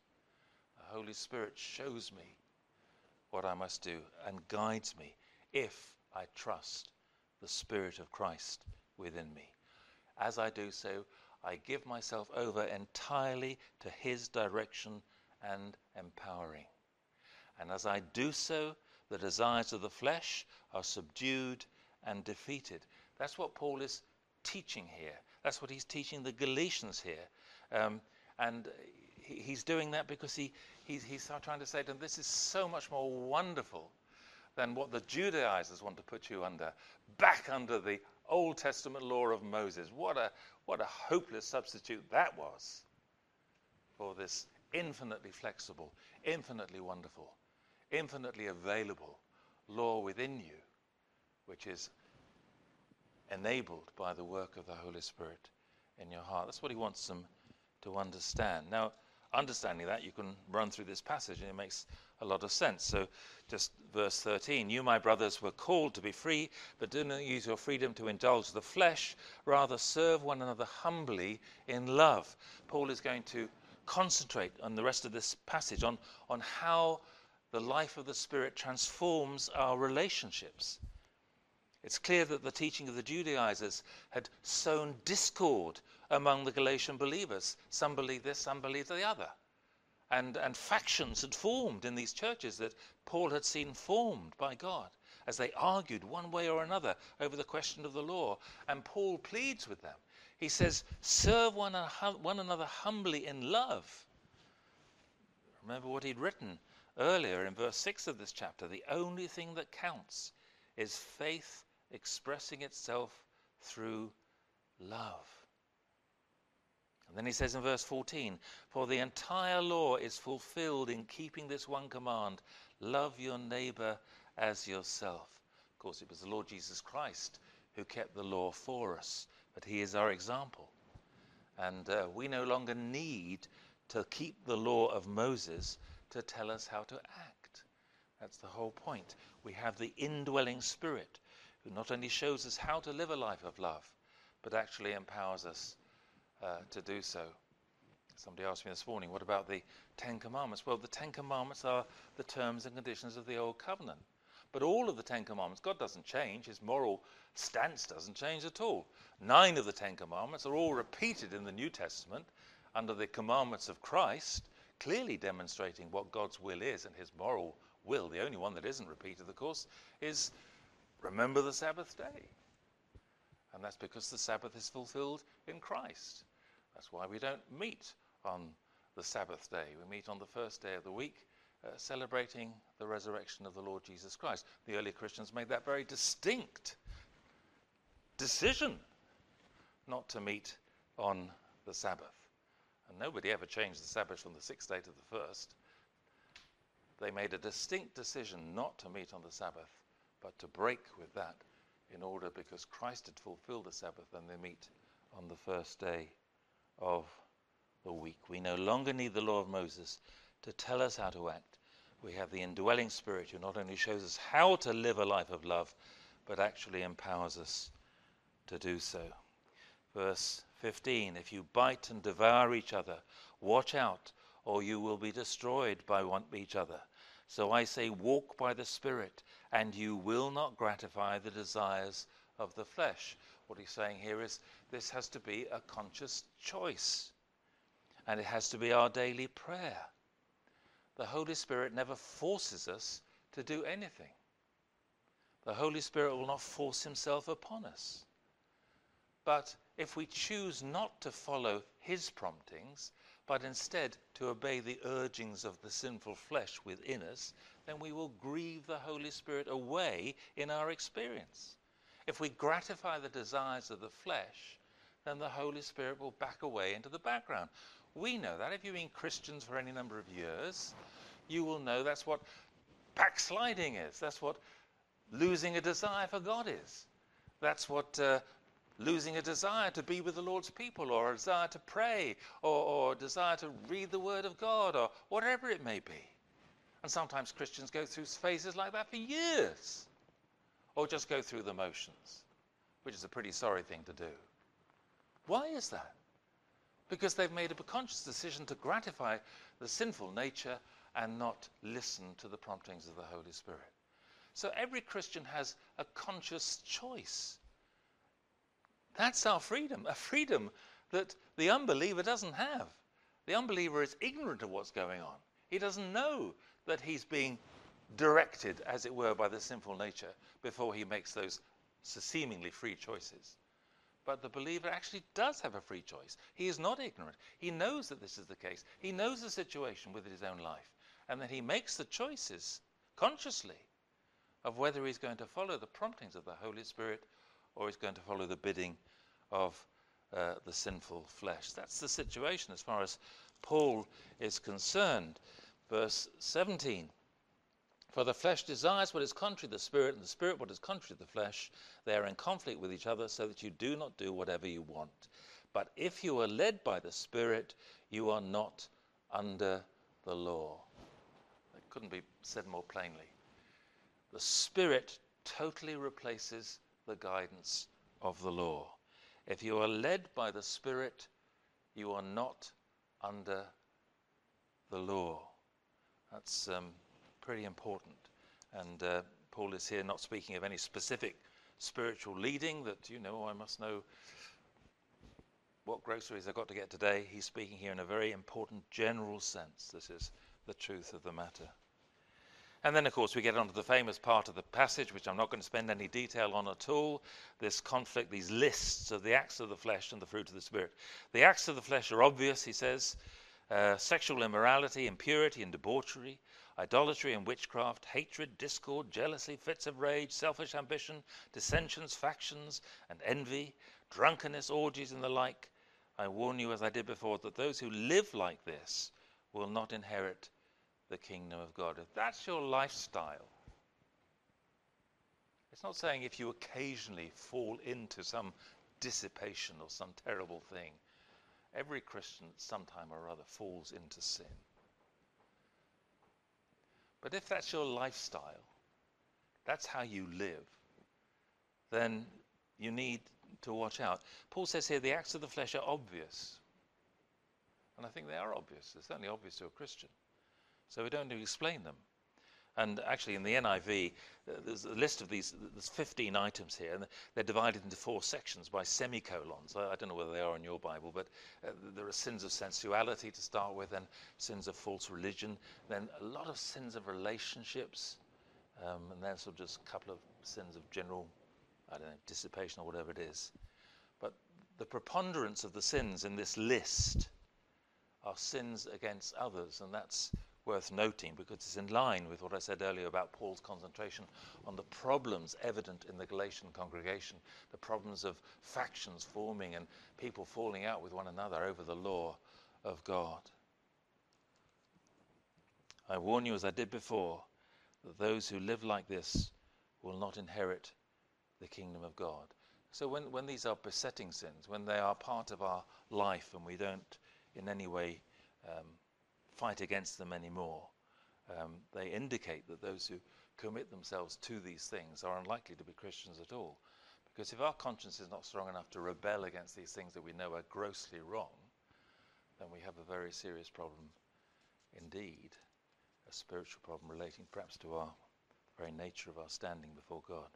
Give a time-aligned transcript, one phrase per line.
[0.91, 2.35] Holy Spirit shows me
[3.29, 5.15] what I must do and guides me
[5.53, 6.89] if I trust
[7.41, 8.63] the Spirit of Christ
[8.97, 9.53] within me.
[10.17, 11.05] As I do so,
[11.43, 15.01] I give myself over entirely to His direction
[15.43, 16.65] and empowering.
[17.59, 18.75] And as I do so,
[19.09, 21.65] the desires of the flesh are subdued
[22.03, 22.85] and defeated.
[23.17, 24.01] That's what Paul is
[24.43, 25.19] teaching here.
[25.43, 27.27] That's what he's teaching the Galatians here.
[27.71, 28.01] Um,
[28.37, 28.67] and
[29.23, 30.51] he, he's doing that because he,
[30.83, 33.91] he's, he's trying to say to them, this is so much more wonderful
[34.55, 36.73] than what the Judaizers want to put you under,
[37.17, 39.89] back under the Old Testament law of Moses.
[39.95, 40.31] What a,
[40.65, 42.81] what a hopeless substitute that was
[43.97, 47.31] for this infinitely flexible, infinitely wonderful,
[47.91, 49.19] infinitely available
[49.67, 50.59] law within you,
[51.45, 51.89] which is
[53.31, 55.49] enabled by the work of the Holy Spirit
[56.01, 56.47] in your heart.
[56.47, 57.25] That's what he wants them
[57.81, 58.65] to understand.
[58.69, 58.93] Now,
[59.33, 61.85] understanding that, you can run through this passage and it makes
[62.21, 62.83] a lot of sense.
[62.83, 63.07] So,
[63.47, 67.45] just verse 13 You, my brothers, were called to be free, but do not use
[67.45, 69.15] your freedom to indulge the flesh.
[69.45, 72.35] Rather, serve one another humbly in love.
[72.67, 73.47] Paul is going to
[73.85, 75.97] concentrate on the rest of this passage on,
[76.29, 76.99] on how
[77.51, 80.79] the life of the Spirit transforms our relationships.
[81.81, 87.55] It's clear that the teaching of the Judaizers had sown discord among the Galatian believers.
[87.69, 89.29] Some believed this, some believed the other.
[90.11, 94.91] And, and factions had formed in these churches that Paul had seen formed by God
[95.25, 98.37] as they argued one way or another over the question of the law.
[98.67, 99.97] And Paul pleads with them.
[100.37, 104.05] He says, Serve one, one another humbly in love.
[105.61, 106.59] Remember what he'd written
[106.97, 108.67] earlier in verse 6 of this chapter.
[108.67, 110.33] The only thing that counts
[110.75, 113.11] is faith expressing itself
[113.61, 114.11] through
[114.79, 115.27] love.
[117.07, 118.37] And then he says in verse 14,
[118.69, 122.41] For the entire law is fulfilled in keeping this one command
[122.79, 123.97] love your neighbor
[124.37, 125.27] as yourself.
[125.73, 127.39] Of course, it was the Lord Jesus Christ
[127.75, 130.69] who kept the law for us, but he is our example.
[131.57, 133.47] And uh, we no longer need
[133.89, 135.77] to keep the law of Moses
[136.11, 137.63] to tell us how to act.
[138.21, 139.15] That's the whole point.
[139.43, 141.19] We have the indwelling spirit
[141.63, 143.87] who not only shows us how to live a life of love,
[144.41, 145.75] but actually empowers us
[146.41, 147.23] uh, to do so.
[148.15, 149.61] Somebody asked me this morning, what about the
[149.95, 150.65] Ten Commandments?
[150.65, 151.85] Well, the Ten Commandments are
[152.17, 153.99] the terms and conditions of the Old Covenant.
[154.51, 156.45] But all of the Ten Commandments, God doesn't change.
[156.45, 157.03] His moral
[157.35, 158.87] stance doesn't change at all.
[159.21, 162.25] Nine of the Ten Commandments are all repeated in the New Testament
[162.75, 164.43] under the commandments of Christ,
[164.79, 168.09] clearly demonstrating what God's will is and his moral will.
[168.09, 169.67] The only one that isn't repeated, of course,
[170.01, 170.31] is
[171.01, 172.27] remember the Sabbath day.
[173.53, 176.25] And that's because the Sabbath is fulfilled in Christ.
[176.75, 178.49] That's why we don't meet on
[178.95, 179.75] the Sabbath day.
[179.81, 181.15] We meet on the first day of the week,
[181.65, 184.45] uh, celebrating the resurrection of the Lord Jesus Christ.
[184.67, 186.75] The early Christians made that very distinct
[188.17, 188.77] decision
[189.87, 190.55] not to meet
[190.97, 191.29] on
[191.65, 192.05] the Sabbath.
[192.89, 195.55] And nobody ever changed the Sabbath from the sixth day to the first.
[196.99, 199.78] They made a distinct decision not to meet on the Sabbath
[200.21, 201.35] but to break with that
[201.93, 204.67] in order because Christ had fulfilled the Sabbath and they meet
[205.17, 206.09] on the first day
[206.79, 207.05] of
[207.83, 208.29] the week.
[208.29, 209.99] We no longer need the law of Moses
[210.43, 211.57] to tell us how to act.
[212.01, 215.31] We have the indwelling spirit who not only shows us how to live a life
[215.31, 215.73] of love,
[216.25, 217.71] but actually empowers us
[218.47, 219.01] to do so.
[219.95, 222.99] Verse 15 If you bite and devour each other,
[223.41, 224.11] watch out,
[224.45, 226.79] or you will be destroyed by one, each other.
[227.29, 232.07] So I say, walk by the Spirit, and you will not gratify the desires
[232.39, 233.15] of the flesh.
[233.45, 234.39] What he's saying here is
[234.71, 237.11] this has to be a conscious choice,
[238.07, 239.77] and it has to be our daily prayer.
[240.95, 243.01] The Holy Spirit never forces us
[243.33, 244.11] to do anything.
[245.45, 248.05] The Holy Spirit will not force himself upon us.
[249.23, 252.91] But if we choose not to follow his promptings,
[253.29, 257.31] but instead to obey the urgings of the sinful flesh within us,
[257.67, 261.55] then we will grieve the Holy Spirit away in our experience.
[262.07, 264.57] If we gratify the desires of the flesh,
[265.05, 267.51] then the Holy Spirit will back away into the background.
[267.93, 268.51] We know that.
[268.51, 270.73] If you've been Christians for any number of years,
[271.27, 272.21] you will know that's what
[272.95, 273.99] backsliding is.
[273.99, 274.37] That's what
[275.11, 276.87] losing a desire for God is.
[277.41, 278.21] That's what uh,
[278.79, 282.63] losing a desire to be with the Lord's people, or a desire to pray, or,
[282.65, 286.01] or a desire to read the Word of God, or whatever it may be.
[286.81, 289.85] And sometimes Christians go through phases like that for years,
[290.75, 292.23] or just go through the motions,
[292.83, 294.11] which is a pretty sorry thing to do.
[295.27, 295.93] Why is that?
[296.87, 299.17] Because they've made a conscious decision to gratify
[299.59, 300.57] the sinful nature
[300.95, 303.59] and not listen to the promptings of the Holy Spirit.
[304.33, 307.37] So every Christian has a conscious choice
[308.95, 310.51] that's our freedom, a freedom
[310.91, 312.67] that the unbeliever doesn't have.
[313.25, 315.15] The unbeliever is ignorant of what's going on.
[315.49, 316.33] He doesn't know
[316.65, 317.37] that he's being
[317.95, 321.39] directed, as it were, by the sinful nature before he makes those
[321.83, 323.37] seemingly free choices.
[324.05, 326.17] But the believer actually does have a free choice.
[326.33, 327.17] He is not ignorant.
[327.37, 328.63] He knows that this is the case.
[328.79, 330.71] He knows the situation with his own life.
[331.07, 332.61] And that he makes the choices
[332.95, 333.57] consciously
[334.43, 337.03] of whether he's going to follow the promptings of the Holy Spirit
[337.55, 338.77] or he's going to follow the bidding
[339.31, 339.63] of
[340.15, 341.51] uh, the sinful flesh.
[341.51, 342.97] That's the situation as far as
[343.41, 343.87] Paul
[344.19, 345.19] is concerned.
[345.69, 346.89] verse 17.
[347.91, 350.59] For the flesh desires what is contrary to the spirit, and the spirit what is
[350.59, 351.51] contrary to the flesh.
[351.85, 354.61] They are in conflict with each other, so that you do not do whatever you
[354.61, 355.07] want.
[355.53, 357.55] But if you are led by the spirit,
[357.89, 358.67] you are not
[359.11, 359.63] under
[360.03, 360.61] the law.
[361.53, 363.09] That couldn't be said more plainly.
[364.13, 367.67] The spirit totally replaces the guidance
[368.01, 368.67] of the law.
[369.27, 371.07] If you are led by the spirit,
[371.75, 372.51] you are not
[373.01, 373.43] under
[374.71, 375.21] the law.
[376.11, 376.71] That's um,
[377.21, 377.95] pretty important.
[378.53, 381.15] And uh, Paul is here not speaking of any specific
[381.59, 383.83] spiritual leading that, you know, I must know
[385.65, 387.05] what groceries I've got to get today.
[387.07, 389.69] He's speaking here in a very important general sense.
[389.71, 390.09] This is
[390.47, 391.49] the truth of the matter.
[392.61, 395.07] And then, of course, we get on to the famous part of the passage, which
[395.07, 397.01] I'm not going to spend any detail on at all.
[397.39, 400.41] This conflict, these lists of the acts of the flesh and the fruit of the
[400.41, 400.73] Spirit.
[401.13, 402.97] The acts of the flesh are obvious, he says.
[403.49, 406.19] Uh, sexual immorality, impurity and debauchery,
[406.59, 413.55] idolatry and witchcraft, hatred, discord, jealousy, fits of rage, selfish ambition, dissensions, factions, and envy,
[413.89, 415.49] drunkenness, orgies, and the like.
[415.97, 418.91] I warn you, as I did before, that those who live like this
[419.31, 420.29] will not inherit
[420.89, 421.77] the kingdom of God.
[421.77, 423.27] If that's your lifestyle,
[425.51, 428.33] it's not saying if you occasionally fall into some
[428.79, 430.71] dissipation or some terrible thing.
[431.55, 434.25] Every Christian sometime or other falls into sin.
[437.01, 438.43] But if that's your lifestyle,
[439.45, 440.45] that's how you live,
[441.71, 442.05] then
[442.57, 442.99] you need
[443.41, 444.01] to watch out.
[444.29, 446.35] Paul says here the acts of the flesh are obvious.
[447.77, 448.71] And I think they are obvious.
[448.73, 449.89] They're certainly obvious to a Christian.
[450.69, 451.75] So we don't need to explain them.
[452.57, 453.93] And actually, in the NIV,
[454.27, 458.03] uh, there's a list of these, there's 15 items here, and they're divided into four
[458.03, 459.55] sections by semicolons.
[459.55, 461.07] I, I don't know whether they are in your Bible, but
[461.47, 465.37] uh, there are sins of sensuality to start with, and sins of false religion,
[465.69, 467.95] then a lot of sins of relationships,
[468.65, 471.07] um, and then sort of just a couple of sins of general,
[471.71, 473.31] I don't know, dissipation or whatever it is.
[474.01, 474.13] But
[474.57, 477.07] the preponderance of the sins in this list
[478.03, 480.11] are sins against others, and that's
[480.49, 484.05] worth noting because it's in line with what I said earlier about Paul's concentration
[484.47, 487.17] on the problems evident in the Galatian congregation,
[487.51, 489.67] the problems of factions forming and
[489.99, 492.17] people falling out with one another over the law
[492.65, 493.21] of God.
[495.87, 497.21] I warn you, as I did before,
[497.85, 499.29] that those who live like this
[499.83, 500.71] will not inherit
[501.39, 502.25] the kingdom of God.
[502.71, 506.43] So, when, when these are besetting sins, when they are part of our life and
[506.43, 506.97] we don't
[507.35, 508.01] in any way
[508.47, 508.65] um,
[509.39, 510.67] fight against them anymore.
[511.29, 512.95] Um, they indicate that those who
[513.37, 516.57] commit themselves to these things are unlikely to be Christians at all.
[517.05, 520.11] Because if our conscience is not strong enough to rebel against these things that we
[520.11, 521.37] know are grossly wrong,
[522.37, 523.89] then we have a very serious problem
[524.77, 525.29] indeed,
[526.09, 527.93] a spiritual problem relating perhaps to our
[528.57, 530.27] very nature of our standing before God.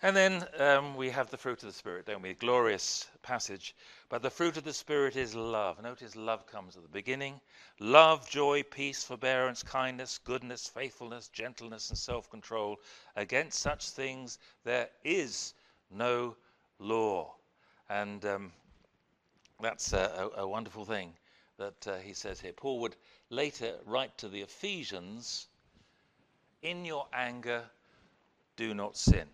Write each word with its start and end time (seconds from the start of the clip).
And 0.00 0.14
then 0.14 0.46
um, 0.58 0.94
we 0.94 1.10
have 1.10 1.28
the 1.28 1.36
fruit 1.36 1.60
of 1.64 1.68
the 1.68 1.74
Spirit, 1.74 2.06
don't 2.06 2.22
we? 2.22 2.30
A 2.30 2.34
glorious 2.34 3.08
passage. 3.22 3.74
But 4.08 4.22
the 4.22 4.30
fruit 4.30 4.56
of 4.56 4.62
the 4.62 4.72
Spirit 4.72 5.16
is 5.16 5.34
love. 5.34 5.82
Notice 5.82 6.14
love 6.14 6.46
comes 6.46 6.76
at 6.76 6.84
the 6.84 6.88
beginning. 6.88 7.40
Love, 7.80 8.30
joy, 8.30 8.62
peace, 8.62 9.02
forbearance, 9.02 9.64
kindness, 9.64 10.18
goodness, 10.18 10.68
faithfulness, 10.68 11.26
gentleness, 11.28 11.90
and 11.90 11.98
self 11.98 12.30
control. 12.30 12.78
Against 13.16 13.58
such 13.58 13.90
things 13.90 14.38
there 14.62 14.88
is 15.02 15.54
no 15.90 16.36
law. 16.78 17.34
And 17.90 18.24
um, 18.24 18.52
that's 19.60 19.92
a, 19.94 20.30
a, 20.36 20.42
a, 20.42 20.48
wonderful 20.48 20.84
thing 20.84 21.12
that 21.56 21.88
uh, 21.88 21.96
he 21.96 22.12
says 22.12 22.40
here. 22.40 22.52
Paul 22.52 22.78
would 22.80 22.94
later 23.30 23.74
write 23.84 24.16
to 24.18 24.28
the 24.28 24.42
Ephesians 24.42 25.48
In 26.62 26.84
your 26.84 27.08
anger, 27.12 27.64
do 28.56 28.74
not 28.74 28.96
sin. 28.96 29.28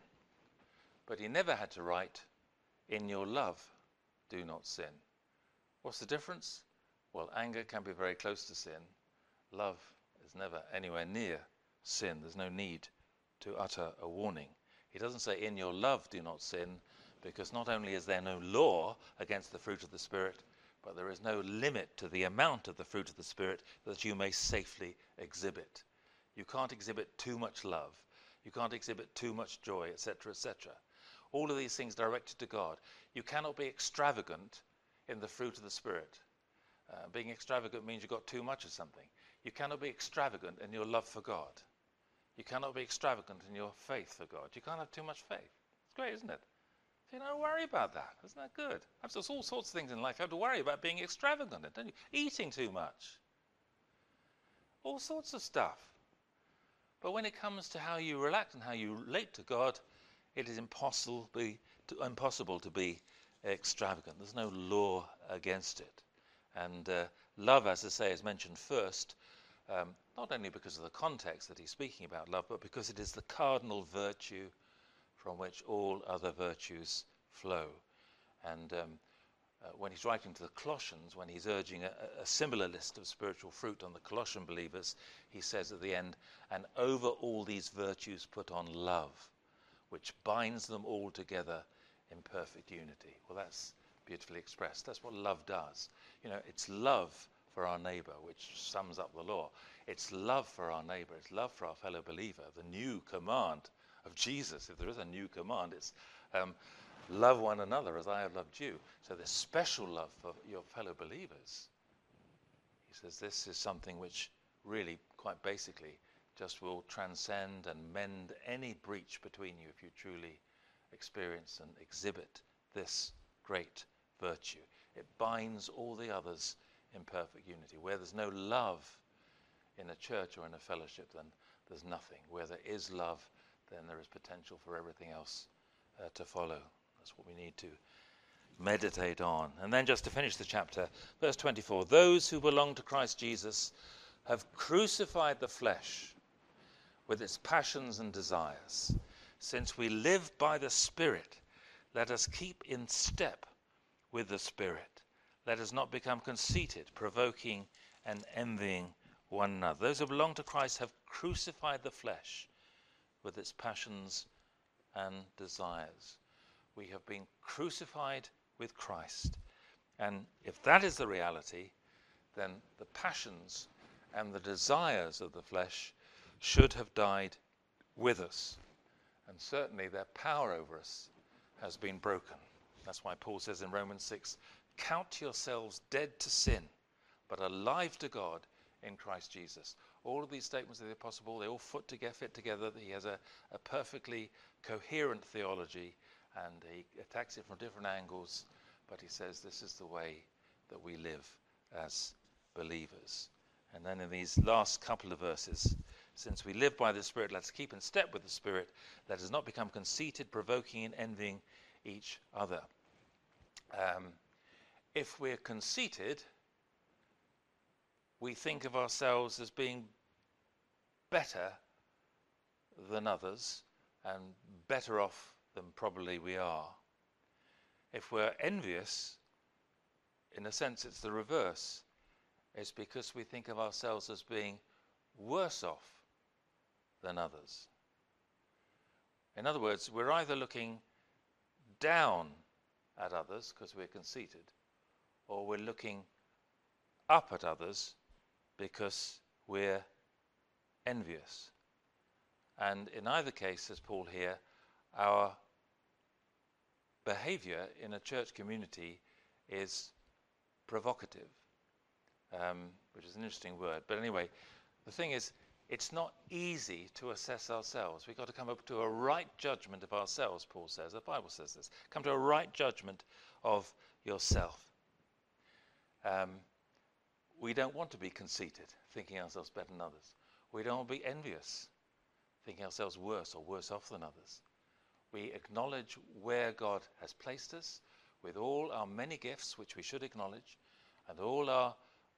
But 1.07 1.19
he 1.19 1.29
never 1.29 1.55
had 1.55 1.71
to 1.73 1.83
write, 1.83 2.23
In 2.89 3.09
your 3.09 3.27
love, 3.27 3.63
do 4.31 4.45
not 4.45 4.67
sin. 4.67 5.03
What's 5.83 5.99
the 5.99 6.07
difference? 6.07 6.63
Well, 7.13 7.31
anger 7.37 7.63
can 7.63 7.83
be 7.83 7.93
very 7.93 8.15
close 8.15 8.47
to 8.47 8.55
sin. 8.55 8.81
Love 9.53 9.79
is 10.25 10.35
never 10.35 10.63
anywhere 10.73 11.05
near 11.05 11.41
sin. 11.83 12.21
There's 12.21 12.37
no 12.37 12.49
need 12.49 12.89
to 13.41 13.55
utter 13.57 13.93
a 14.01 14.09
warning. 14.09 14.49
He 14.91 14.99
doesn't 14.99 15.21
say, 15.21 15.41
In 15.43 15.59
your 15.59 15.75
love, 15.75 16.09
do 16.09 16.23
not 16.23 16.41
sin, 16.41 16.81
because 17.21 17.53
not 17.53 17.69
only 17.69 17.95
is 17.95 18.07
there 18.07 18.23
no 18.23 18.39
law 18.39 18.97
against 19.19 19.53
the 19.53 19.59
fruit 19.59 19.83
of 19.83 19.91
the 19.91 19.99
Spirit, 19.99 20.43
but 20.83 20.97
there 20.97 21.11
is 21.11 21.23
no 21.23 21.41
limit 21.41 21.95
to 21.99 22.09
the 22.09 22.25
amount 22.25 22.67
of 22.67 22.77
the 22.77 22.85
fruit 22.85 23.11
of 23.11 23.17
the 23.17 23.23
Spirit 23.23 23.61
that 23.85 24.05
you 24.05 24.15
may 24.15 24.31
safely 24.31 24.97
exhibit. 25.19 25.83
You 26.35 26.45
can't 26.45 26.73
exhibit 26.73 27.17
too 27.19 27.39
much 27.39 27.65
love. 27.65 27.93
You 28.45 28.51
can't 28.51 28.73
exhibit 28.73 29.15
too 29.15 29.35
much 29.35 29.61
joy, 29.63 29.91
etc., 29.91 30.31
etc. 30.31 30.73
All 31.35 31.51
of 31.51 31.57
these 31.57 31.75
things 31.75 31.97
directed 31.97 32.39
to 32.39 32.47
God. 32.47 32.79
You 33.13 33.25
cannot 33.25 33.57
be 33.57 33.67
extravagant 33.67 34.63
in 35.09 35.19
the 35.19 35.27
fruit 35.27 35.57
of 35.57 35.65
the 35.65 35.71
Spirit. 35.71 36.17
Uh, 36.93 37.09
being 37.13 37.29
extravagant 37.29 37.85
means 37.85 38.03
you've 38.03 38.11
got 38.11 38.25
too 38.29 38.45
much 38.45 38.65
of 38.65 38.71
something. 38.71 39.03
You 39.43 39.51
cannot 39.51 39.81
be 39.81 39.89
extravagant 39.89 40.61
in 40.65 40.73
your 40.73 40.85
love 40.85 41.09
for 41.09 41.21
God. 41.21 41.51
You 42.37 42.45
cannot 42.45 42.77
be 42.77 42.83
extravagant 42.83 43.41
in 43.49 43.57
your 43.57 43.73
faith 43.77 44.15
for 44.15 44.27
God. 44.27 44.51
You 44.55 44.63
can't 44.63 44.79
have 44.79 44.93
too 44.93 45.03
much 45.03 45.23
faith. 45.29 45.41
It's 45.87 45.97
great, 45.97 46.15
isn't 46.15 46.31
it? 46.31 46.41
So 47.11 47.17
you 47.17 47.23
don't 47.25 47.41
worry 47.41 47.65
about 47.65 47.95
that. 47.95 48.15
Isn't 48.25 48.41
that 48.41 48.55
good? 48.55 48.81
There's 49.13 49.29
all 49.29 49.43
sorts 49.43 49.71
of 49.71 49.75
things 49.75 49.91
in 49.91 50.01
life 50.01 50.21
you 50.21 50.23
have 50.23 50.31
to 50.31 50.37
worry 50.37 50.61
about 50.61 50.83
being 50.83 51.01
extravagant, 51.01 51.65
in, 51.65 51.71
don't 51.75 51.89
you? 51.89 51.95
Eating 52.13 52.53
too 52.53 52.71
much. 52.71 53.19
All 54.85 55.01
sorts 55.01 55.35
of 55.35 55.43
stuff. 55.43 55.81
But 57.03 57.13
when 57.13 57.27
it 57.27 57.35
comes 57.35 57.69
to 57.71 57.81
how 57.81 57.97
you 57.97 58.23
relax 58.23 58.55
and 58.55 58.63
how 58.63 58.73
you 58.73 58.97
relate 59.05 59.35
to 59.35 59.43
God, 59.43 59.81
it 60.37 60.49
is 60.49 60.59
impossible, 60.59 61.29
to, 61.35 62.03
impossible 62.03 62.61
to 62.61 62.71
be 62.71 63.01
extravagant. 63.45 64.17
There's 64.19 64.35
no 64.35 64.49
law 64.49 65.09
against 65.29 65.81
it. 65.81 66.03
And 66.57 66.89
uh, 66.89 67.05
love, 67.37 67.67
as 67.67 67.85
I 67.85 67.89
say, 67.89 68.13
is 68.13 68.23
mentioned 68.23 68.59
first, 68.59 69.15
um, 69.69 69.95
not 70.17 70.33
only 70.33 70.49
because 70.49 70.77
of 70.77 70.85
the 70.85 70.91
context 70.91 71.49
that 71.49 71.59
he's 71.59 71.71
speaking 71.71 72.07
about 72.07 72.29
love, 72.29 72.47
but 72.49 72.61
because 72.61 72.91
it 72.91 72.99
is 72.99 73.13
the 73.13 73.23
cardinal 73.23 73.85
virtue 73.93 74.49
from 75.17 75.39
which 75.39 75.63
all 75.67 76.03
other 76.07 76.31
virtues 76.31 77.05
flow. 77.33 77.67
And 78.45 78.73
um, 78.73 78.99
uh, 79.65 79.69
when 79.79 79.91
he's 79.91 80.05
writing 80.05 80.35
to 80.35 80.43
the 80.43 80.49
Colossians, 80.49 81.17
when 81.17 81.29
he's 81.29 81.47
urging 81.47 81.83
a, 81.85 81.91
a, 82.21 82.27
similar 82.27 82.69
list 82.69 82.99
of 82.99 83.07
spiritual 83.07 83.51
fruit 83.51 83.83
on 83.83 83.95
the 83.95 84.01
Colossian 84.01 84.45
believers, 84.45 84.97
he 85.31 85.41
says 85.41 85.73
at 85.73 85.81
the 85.81 85.95
end, 85.95 86.17
And 86.51 86.67
over 86.77 87.09
all 87.09 87.45
these 87.45 87.71
virtues 87.71 88.27
put 88.27 88.51
on 88.51 88.73
love, 88.73 89.31
which 89.91 90.13
binds 90.25 90.67
them 90.67 90.85
all 90.85 91.11
together 91.11 91.63
in 92.11 92.19
perfect 92.23 92.71
unity. 92.71 93.17
Well, 93.29 93.37
that's 93.37 93.73
beautifully 94.07 94.39
expressed. 94.39 94.87
That's 94.87 95.03
what 95.03 95.15
love 95.15 95.45
does. 95.47 95.89
You 96.23 96.31
know, 96.31 96.41
it's 96.47 96.69
love 96.69 97.13
for 97.55 97.67
our 97.67 97.79
neighbor, 97.79 98.13
which 98.23 98.51
sums 98.55 98.99
up 98.99 99.15
the 99.15 99.23
law. 99.23 99.51
It's 99.87 100.11
love 100.13 100.49
for 100.49 100.71
our 100.71 100.83
neighbor, 100.83 101.15
it's 101.17 101.31
love 101.31 101.53
for 101.53 101.67
our 101.67 101.75
fellow 101.75 102.03
believer. 102.05 102.43
The 102.57 102.69
new 102.77 103.01
command 103.11 103.61
of 104.05 104.15
Jesus, 104.15 104.69
if 104.69 104.79
there 104.79 104.89
is 104.89 104.99
a 104.99 105.05
new 105.05 105.29
command, 105.29 105.73
it's 105.75 105.93
um, 106.35 106.55
love 107.11 107.41
one 107.41 107.61
another 107.61 107.97
as 107.97 108.09
I 108.09 108.23
have 108.23 108.35
loved 108.35 108.59
you. 108.59 108.79
So 109.07 109.15
there's 109.15 109.31
special 109.31 109.87
love 109.87 110.11
for 110.21 110.35
your 110.49 110.63
fellow 110.75 110.95
believers. 110.97 111.69
He 112.89 112.95
says 112.95 113.19
this 113.19 113.47
is 113.47 113.57
something 113.57 113.99
which 113.99 114.31
really, 114.65 114.99
quite 115.17 115.41
basically, 115.43 115.99
just 116.37 116.63
will 116.63 116.83
transcend 116.89 117.67
and 117.67 117.93
mend 117.93 118.33
any 118.47 118.75
breach 118.83 119.21
between 119.23 119.55
you 119.61 119.69
if 119.69 119.83
you 119.83 119.91
truly 119.97 120.41
experience 120.93 121.61
and 121.63 121.71
exhibit 121.81 122.43
this 122.75 123.13
great 123.43 123.85
virtue. 124.21 124.59
It 124.97 125.07
binds 125.19 125.69
all 125.69 125.97
the 125.97 126.15
others 126.15 126.57
in 126.95 127.05
perfect 127.05 127.49
unity. 127.49 127.77
Where 127.81 127.97
there's 127.97 128.15
no 128.15 128.29
love 128.29 128.99
in 129.79 129.91
a 129.91 129.97
church 129.97 130.39
or 130.39 130.47
in 130.47 130.55
a 130.55 130.59
fellowship, 130.59 131.13
then 131.13 131.27
there's 131.69 131.85
nothing. 131.85 132.21
Where 132.29 132.47
there 132.47 132.59
is 132.65 132.91
love, 132.91 133.27
then 133.71 133.87
there 133.87 134.01
is 134.01 134.07
potential 134.07 134.59
for 134.65 134.77
everything 134.77 135.11
else 135.11 135.47
uh, 135.99 136.09
to 136.15 136.25
follow. 136.25 136.61
That's 136.99 137.17
what 137.17 137.27
we 137.27 137.35
need 137.35 137.57
to 137.59 137.69
meditate 138.59 139.21
on. 139.21 139.51
And 139.61 139.73
then, 139.73 139.87
just 139.87 140.05
to 140.05 140.11
finish 140.11 140.37
the 140.37 140.45
chapter, 140.45 140.89
verse 141.21 141.37
24 141.37 141.87
Those 141.87 142.29
who 142.29 142.41
belong 142.41 142.75
to 142.77 142.83
Christ 142.83 143.19
Jesus 143.19 143.73
have 144.25 144.51
crucified 144.53 145.41
the 145.41 145.49
flesh 145.49 146.14
with 147.07 147.21
its 147.21 147.39
passions 147.39 147.99
and 147.99 148.13
desires. 148.13 148.95
Since 149.39 149.77
we 149.77 149.89
live 149.89 150.37
by 150.39 150.59
the 150.59 150.71
Spirit, 150.71 151.41
let 151.95 152.11
us 152.11 152.27
keep 152.27 152.65
in 152.67 152.89
step 152.89 153.47
with 154.11 154.29
the 154.29 154.39
Spirit. 154.39 155.03
Let 155.47 155.61
us 155.61 155.73
not 155.73 155.91
become 155.91 156.21
conceited, 156.21 156.87
provoking 156.95 157.67
and 158.07 158.25
envying 158.35 158.95
one 159.29 159.51
another. 159.51 159.89
Those 159.89 159.99
who 159.99 160.07
belong 160.07 160.35
to 160.35 160.43
Christ 160.43 160.79
have 160.79 160.91
crucified 161.07 161.83
the 161.83 161.91
flesh 161.91 162.49
with 163.23 163.37
its 163.37 163.53
passions 163.53 164.27
and 164.95 165.15
desires. 165.37 166.19
We 166.77 166.87
have 166.89 167.05
been 167.07 167.27
crucified 167.41 168.29
with 168.59 168.77
Christ. 168.77 169.37
And 169.99 170.27
if 170.45 170.63
that 170.63 170.85
is 170.85 170.97
the 170.97 171.07
reality, 171.07 171.71
then 172.35 172.51
the 172.79 172.87
passions 172.87 173.69
and 174.15 174.33
the 174.33 174.41
desires 174.41 175.21
of 175.21 175.33
the 175.33 175.43
flesh 175.43 175.93
should 176.39 176.73
have 176.75 176.93
died 176.95 177.37
with 177.97 178.21
us. 178.21 178.59
And 179.29 179.41
certainly 179.41 179.89
their 179.89 180.07
power 180.15 180.53
over 180.53 180.79
us 180.79 181.09
has 181.63 181.77
been 181.77 181.99
broken. 181.99 182.37
That's 182.85 183.05
why 183.05 183.15
Paul 183.15 183.41
says 183.41 183.63
in 183.63 183.71
Romans 183.71 184.03
6 184.05 184.37
Count 184.77 185.21
yourselves 185.21 185.81
dead 185.91 186.19
to 186.21 186.31
sin, 186.31 186.69
but 187.29 187.39
alive 187.39 187.97
to 187.99 188.09
God 188.09 188.41
in 188.83 188.97
Christ 188.97 189.33
Jesus. 189.33 189.77
All 190.03 190.23
of 190.23 190.31
these 190.31 190.45
statements 190.45 190.81
of 190.81 190.87
the 190.87 190.93
Apostle 190.93 191.25
Paul, 191.25 191.39
they 191.39 191.47
all 191.47 191.59
fit 191.59 191.89
together, 191.89 192.13
fit 192.13 192.35
together. 192.35 192.71
He 192.79 192.91
has 192.91 193.05
a, 193.05 193.19
a 193.53 193.59
perfectly 193.59 194.31
coherent 194.63 195.25
theology 195.25 195.97
and 196.37 196.55
he 196.71 196.85
attacks 197.01 197.39
it 197.39 197.47
from 197.47 197.57
different 197.59 197.87
angles, 197.87 198.47
but 198.89 199.01
he 199.01 199.09
says 199.09 199.41
this 199.41 199.63
is 199.63 199.75
the 199.75 199.87
way 199.87 200.25
that 200.69 200.83
we 200.83 200.97
live 200.97 201.27
as 201.85 202.15
believers. 202.55 203.29
And 203.75 203.85
then 203.85 204.01
in 204.01 204.11
these 204.11 204.39
last 204.39 204.81
couple 204.81 205.13
of 205.13 205.21
verses, 205.21 205.77
since 206.17 206.45
we 206.45 206.53
live 206.53 206.77
by 206.77 206.93
the 206.93 207.03
Spirit, 207.03 207.33
let's 207.33 207.51
keep 207.51 207.73
in 207.73 207.81
step 207.81 208.13
with 208.13 208.23
the 208.23 208.31
Spirit. 208.31 208.69
Let 209.09 209.21
us 209.21 209.31
not 209.31 209.45
become 209.45 209.69
conceited, 209.69 210.31
provoking, 210.31 210.85
and 210.85 210.95
envying 210.97 211.41
each 211.85 212.21
other. 212.33 212.61
Um, 213.73 214.13
if 214.95 215.19
we're 215.19 215.37
conceited, 215.37 216.23
we 218.21 218.35
think 218.35 218.65
of 218.65 218.77
ourselves 218.77 219.41
as 219.41 219.51
being 219.51 219.85
better 221.11 221.53
than 222.91 223.07
others 223.07 223.63
and 224.05 224.23
better 224.69 225.01
off 225.01 225.35
than 225.55 225.65
probably 225.75 226.19
we 226.19 226.37
are. 226.37 226.69
If 227.93 228.13
we're 228.13 228.35
envious, 228.41 229.17
in 230.37 230.47
a 230.47 230.53
sense, 230.53 230.85
it's 230.85 231.01
the 231.01 231.13
reverse. 231.13 231.83
It's 232.55 232.73
because 232.73 233.15
we 233.15 233.25
think 233.25 233.49
of 233.49 233.59
ourselves 233.59 234.11
as 234.11 234.23
being 234.23 234.59
worse 235.19 235.65
off 235.65 235.95
than 237.05 237.19
others. 237.19 237.69
In 239.37 239.47
other 239.47 239.61
words, 239.61 239.91
we're 239.93 240.11
either 240.11 240.35
looking 240.35 240.79
down 241.81 242.29
at 242.99 243.13
others 243.13 243.53
because 243.53 243.75
we're 243.75 243.87
conceited, 243.87 244.51
or 245.29 245.47
we're 245.47 245.59
looking 245.59 246.03
up 247.09 247.29
at 247.33 247.45
others 247.45 247.95
because 248.57 249.21
we're 249.47 249.85
envious. 250.87 251.51
And 252.59 252.89
in 252.89 253.07
either 253.07 253.31
case, 253.31 253.63
says 253.63 253.81
Paul 253.81 254.07
here, 254.11 254.37
our 254.97 255.33
behavior 257.05 257.67
in 257.83 257.95
a 257.95 258.01
church 258.01 258.33
community 258.33 259.01
is 259.49 259.91
provocative, 260.67 261.29
um, 262.33 262.69
which 262.93 263.05
is 263.05 263.17
an 263.17 263.25
interesting 263.25 263.59
word. 263.59 263.83
But 263.89 263.99
anyway, 263.99 264.29
the 264.87 264.93
thing 264.93 265.11
is, 265.11 265.33
it's 265.69 265.93
not 265.93 266.13
easy 266.31 266.91
to 266.95 267.11
assess 267.11 267.51
ourselves. 267.51 268.07
We've 268.07 268.17
got 268.17 268.27
to 268.27 268.33
come 268.33 268.49
up 268.49 268.65
to 268.67 268.81
a 268.81 268.89
right 268.89 269.29
judgment 269.39 269.83
of 269.83 269.93
ourselves, 269.93 270.47
Paul 270.49 270.69
says. 270.69 270.93
The 270.93 271.01
Bible 271.01 271.31
says 271.31 271.55
this. 271.55 271.71
Come 271.91 272.03
to 272.03 272.11
a 272.11 272.19
right 272.19 272.53
judgment 272.53 273.05
of 273.43 273.73
yourself. 274.05 274.59
Um, 276.05 276.31
we 277.41 277.55
don't 277.55 277.75
want 277.75 277.91
to 277.93 277.97
be 277.97 278.11
conceited, 278.11 278.67
thinking 278.93 279.19
ourselves 279.19 279.51
better 279.51 279.71
than 279.71 279.81
others. 279.81 280.15
We 280.53 280.63
don't 280.63 280.77
want 280.77 280.89
to 280.89 280.95
be 280.95 281.05
envious, 281.05 281.69
thinking 282.45 282.65
ourselves 282.65 282.99
worse 282.99 283.35
or 283.35 283.43
worse 283.43 283.71
off 283.71 283.89
than 283.89 284.03
others. 284.03 284.41
We 285.13 285.33
acknowledge 285.33 285.97
where 286.21 286.53
God 286.53 286.83
has 287.01 287.13
placed 287.13 287.55
us 287.55 287.81
with 288.23 288.37
all 288.37 288.71
our 288.73 288.87
many 288.87 289.17
gifts, 289.17 289.57
which 289.57 289.77
we 289.77 289.83
should 289.83 290.03
acknowledge, 290.03 290.59
and 291.09 291.19
all 291.21 291.49
our 291.49 291.75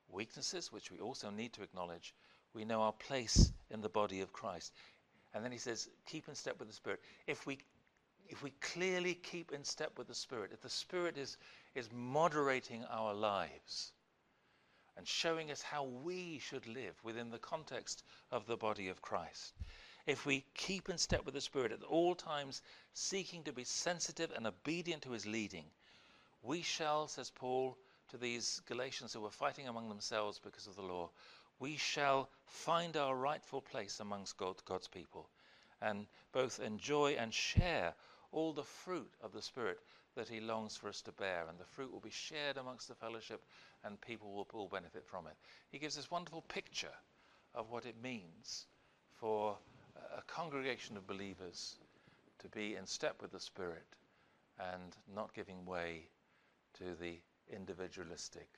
weaknesses, 0.08 0.72
which 0.72 0.90
we 0.90 0.98
also 0.98 1.30
need 1.30 1.52
to 1.54 1.62
acknowledge. 1.62 2.14
We 2.54 2.64
know 2.64 2.82
our 2.82 2.92
place 2.92 3.52
in 3.70 3.80
the 3.80 3.88
body 3.88 4.20
of 4.20 4.32
Christ. 4.32 4.72
And 5.34 5.44
then 5.44 5.52
he 5.52 5.58
says, 5.58 5.88
keep 6.06 6.28
in 6.28 6.34
step 6.34 6.58
with 6.58 6.68
the 6.68 6.74
Spirit. 6.74 7.00
If 7.26 7.46
we 7.46 7.58
if 8.28 8.42
we 8.42 8.50
clearly 8.60 9.14
keep 9.14 9.52
in 9.52 9.64
step 9.64 9.96
with 9.98 10.08
the 10.08 10.14
Spirit, 10.14 10.50
if 10.52 10.60
the 10.60 10.68
Spirit 10.68 11.16
is, 11.16 11.36
is 11.74 11.88
moderating 11.92 12.84
our 12.86 13.14
lives 13.14 13.92
and 14.96 15.06
showing 15.06 15.50
us 15.50 15.62
how 15.62 15.84
we 15.84 16.38
should 16.38 16.66
live 16.66 16.94
within 17.04 17.30
the 17.30 17.38
context 17.38 18.02
of 18.32 18.46
the 18.46 18.56
body 18.56 18.88
of 18.88 19.02
Christ, 19.02 19.54
if 20.06 20.24
we 20.24 20.44
keep 20.54 20.88
in 20.88 20.98
step 20.98 21.24
with 21.24 21.34
the 21.34 21.40
Spirit 21.40 21.72
at 21.72 21.82
all 21.82 22.14
times, 22.14 22.62
seeking 22.94 23.42
to 23.44 23.52
be 23.52 23.64
sensitive 23.64 24.32
and 24.34 24.46
obedient 24.46 25.02
to 25.02 25.12
his 25.12 25.26
leading, 25.26 25.66
we 26.42 26.62
shall, 26.62 27.08
says 27.08 27.30
Paul 27.30 27.76
to 28.08 28.16
these 28.16 28.60
Galatians 28.66 29.12
who 29.12 29.20
were 29.20 29.30
fighting 29.30 29.68
among 29.68 29.88
themselves 29.88 30.38
because 30.38 30.66
of 30.66 30.76
the 30.76 30.82
law, 30.82 31.10
we 31.58 31.76
shall 31.76 32.28
find 32.44 32.96
our 32.96 33.16
rightful 33.16 33.60
place 33.60 34.00
amongst 34.00 34.36
God, 34.36 34.56
God's 34.64 34.88
people 34.88 35.28
and 35.80 36.06
both 36.32 36.60
enjoy 36.60 37.16
and 37.18 37.32
share 37.32 37.94
all 38.32 38.52
the 38.52 38.62
fruit 38.62 39.12
of 39.22 39.32
the 39.32 39.42
Spirit 39.42 39.78
that 40.14 40.28
He 40.28 40.40
longs 40.40 40.76
for 40.76 40.88
us 40.88 41.02
to 41.02 41.12
bear. 41.12 41.44
And 41.48 41.58
the 41.58 41.64
fruit 41.64 41.92
will 41.92 42.00
be 42.00 42.10
shared 42.10 42.56
amongst 42.56 42.88
the 42.88 42.94
fellowship, 42.94 43.42
and 43.84 44.00
people 44.00 44.32
will 44.32 44.46
all 44.52 44.68
benefit 44.68 45.06
from 45.06 45.26
it. 45.26 45.36
He 45.70 45.78
gives 45.78 45.96
this 45.96 46.10
wonderful 46.10 46.42
picture 46.42 46.94
of 47.54 47.70
what 47.70 47.86
it 47.86 48.02
means 48.02 48.66
for 49.20 49.56
a 50.16 50.22
congregation 50.22 50.96
of 50.96 51.06
believers 51.06 51.76
to 52.38 52.48
be 52.48 52.74
in 52.74 52.86
step 52.86 53.20
with 53.22 53.32
the 53.32 53.40
Spirit 53.40 53.86
and 54.58 54.96
not 55.14 55.34
giving 55.34 55.64
way 55.66 56.08
to 56.78 56.84
the 57.00 57.18
individualistic 57.52 58.48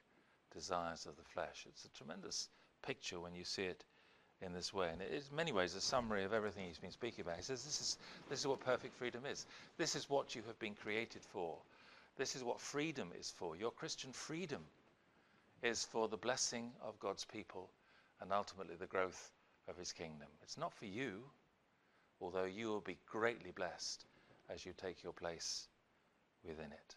desires 0.52 1.06
of 1.06 1.16
the 1.16 1.22
flesh. 1.22 1.66
It's 1.68 1.84
a 1.84 1.90
tremendous 1.90 2.48
picture 2.82 3.20
when 3.20 3.34
you 3.34 3.44
see 3.44 3.64
it 3.64 3.84
in 4.40 4.52
this 4.52 4.72
way. 4.72 4.88
And 4.92 5.02
it 5.02 5.10
is, 5.12 5.28
in 5.30 5.36
many 5.36 5.52
ways, 5.52 5.74
a 5.74 5.80
summary 5.80 6.24
of 6.24 6.32
everything 6.32 6.66
he's 6.66 6.78
been 6.78 6.90
speaking 6.90 7.22
about. 7.22 7.36
He 7.36 7.42
says, 7.42 7.64
this 7.64 7.80
is, 7.80 7.98
this 8.30 8.40
is 8.40 8.46
what 8.46 8.60
perfect 8.60 8.94
freedom 8.94 9.22
is. 9.30 9.46
This 9.76 9.96
is 9.96 10.08
what 10.08 10.34
you 10.34 10.42
have 10.46 10.58
been 10.58 10.74
created 10.74 11.22
for. 11.32 11.56
This 12.16 12.36
is 12.36 12.42
what 12.42 12.60
freedom 12.60 13.10
is 13.18 13.32
for. 13.36 13.56
Your 13.56 13.70
Christian 13.70 14.12
freedom 14.12 14.62
is 15.62 15.84
for 15.84 16.08
the 16.08 16.16
blessing 16.16 16.70
of 16.82 16.98
God's 17.00 17.24
people 17.24 17.68
and 18.20 18.32
ultimately 18.32 18.76
the 18.76 18.86
growth 18.86 19.30
of 19.68 19.76
his 19.76 19.92
kingdom. 19.92 20.28
It's 20.42 20.58
not 20.58 20.74
for 20.74 20.86
you, 20.86 21.22
although 22.20 22.44
you 22.44 22.68
will 22.68 22.80
be 22.80 22.98
greatly 23.10 23.50
blessed 23.50 24.04
as 24.48 24.64
you 24.64 24.72
take 24.76 25.02
your 25.02 25.12
place 25.12 25.66
within 26.44 26.72
it. 26.72 26.80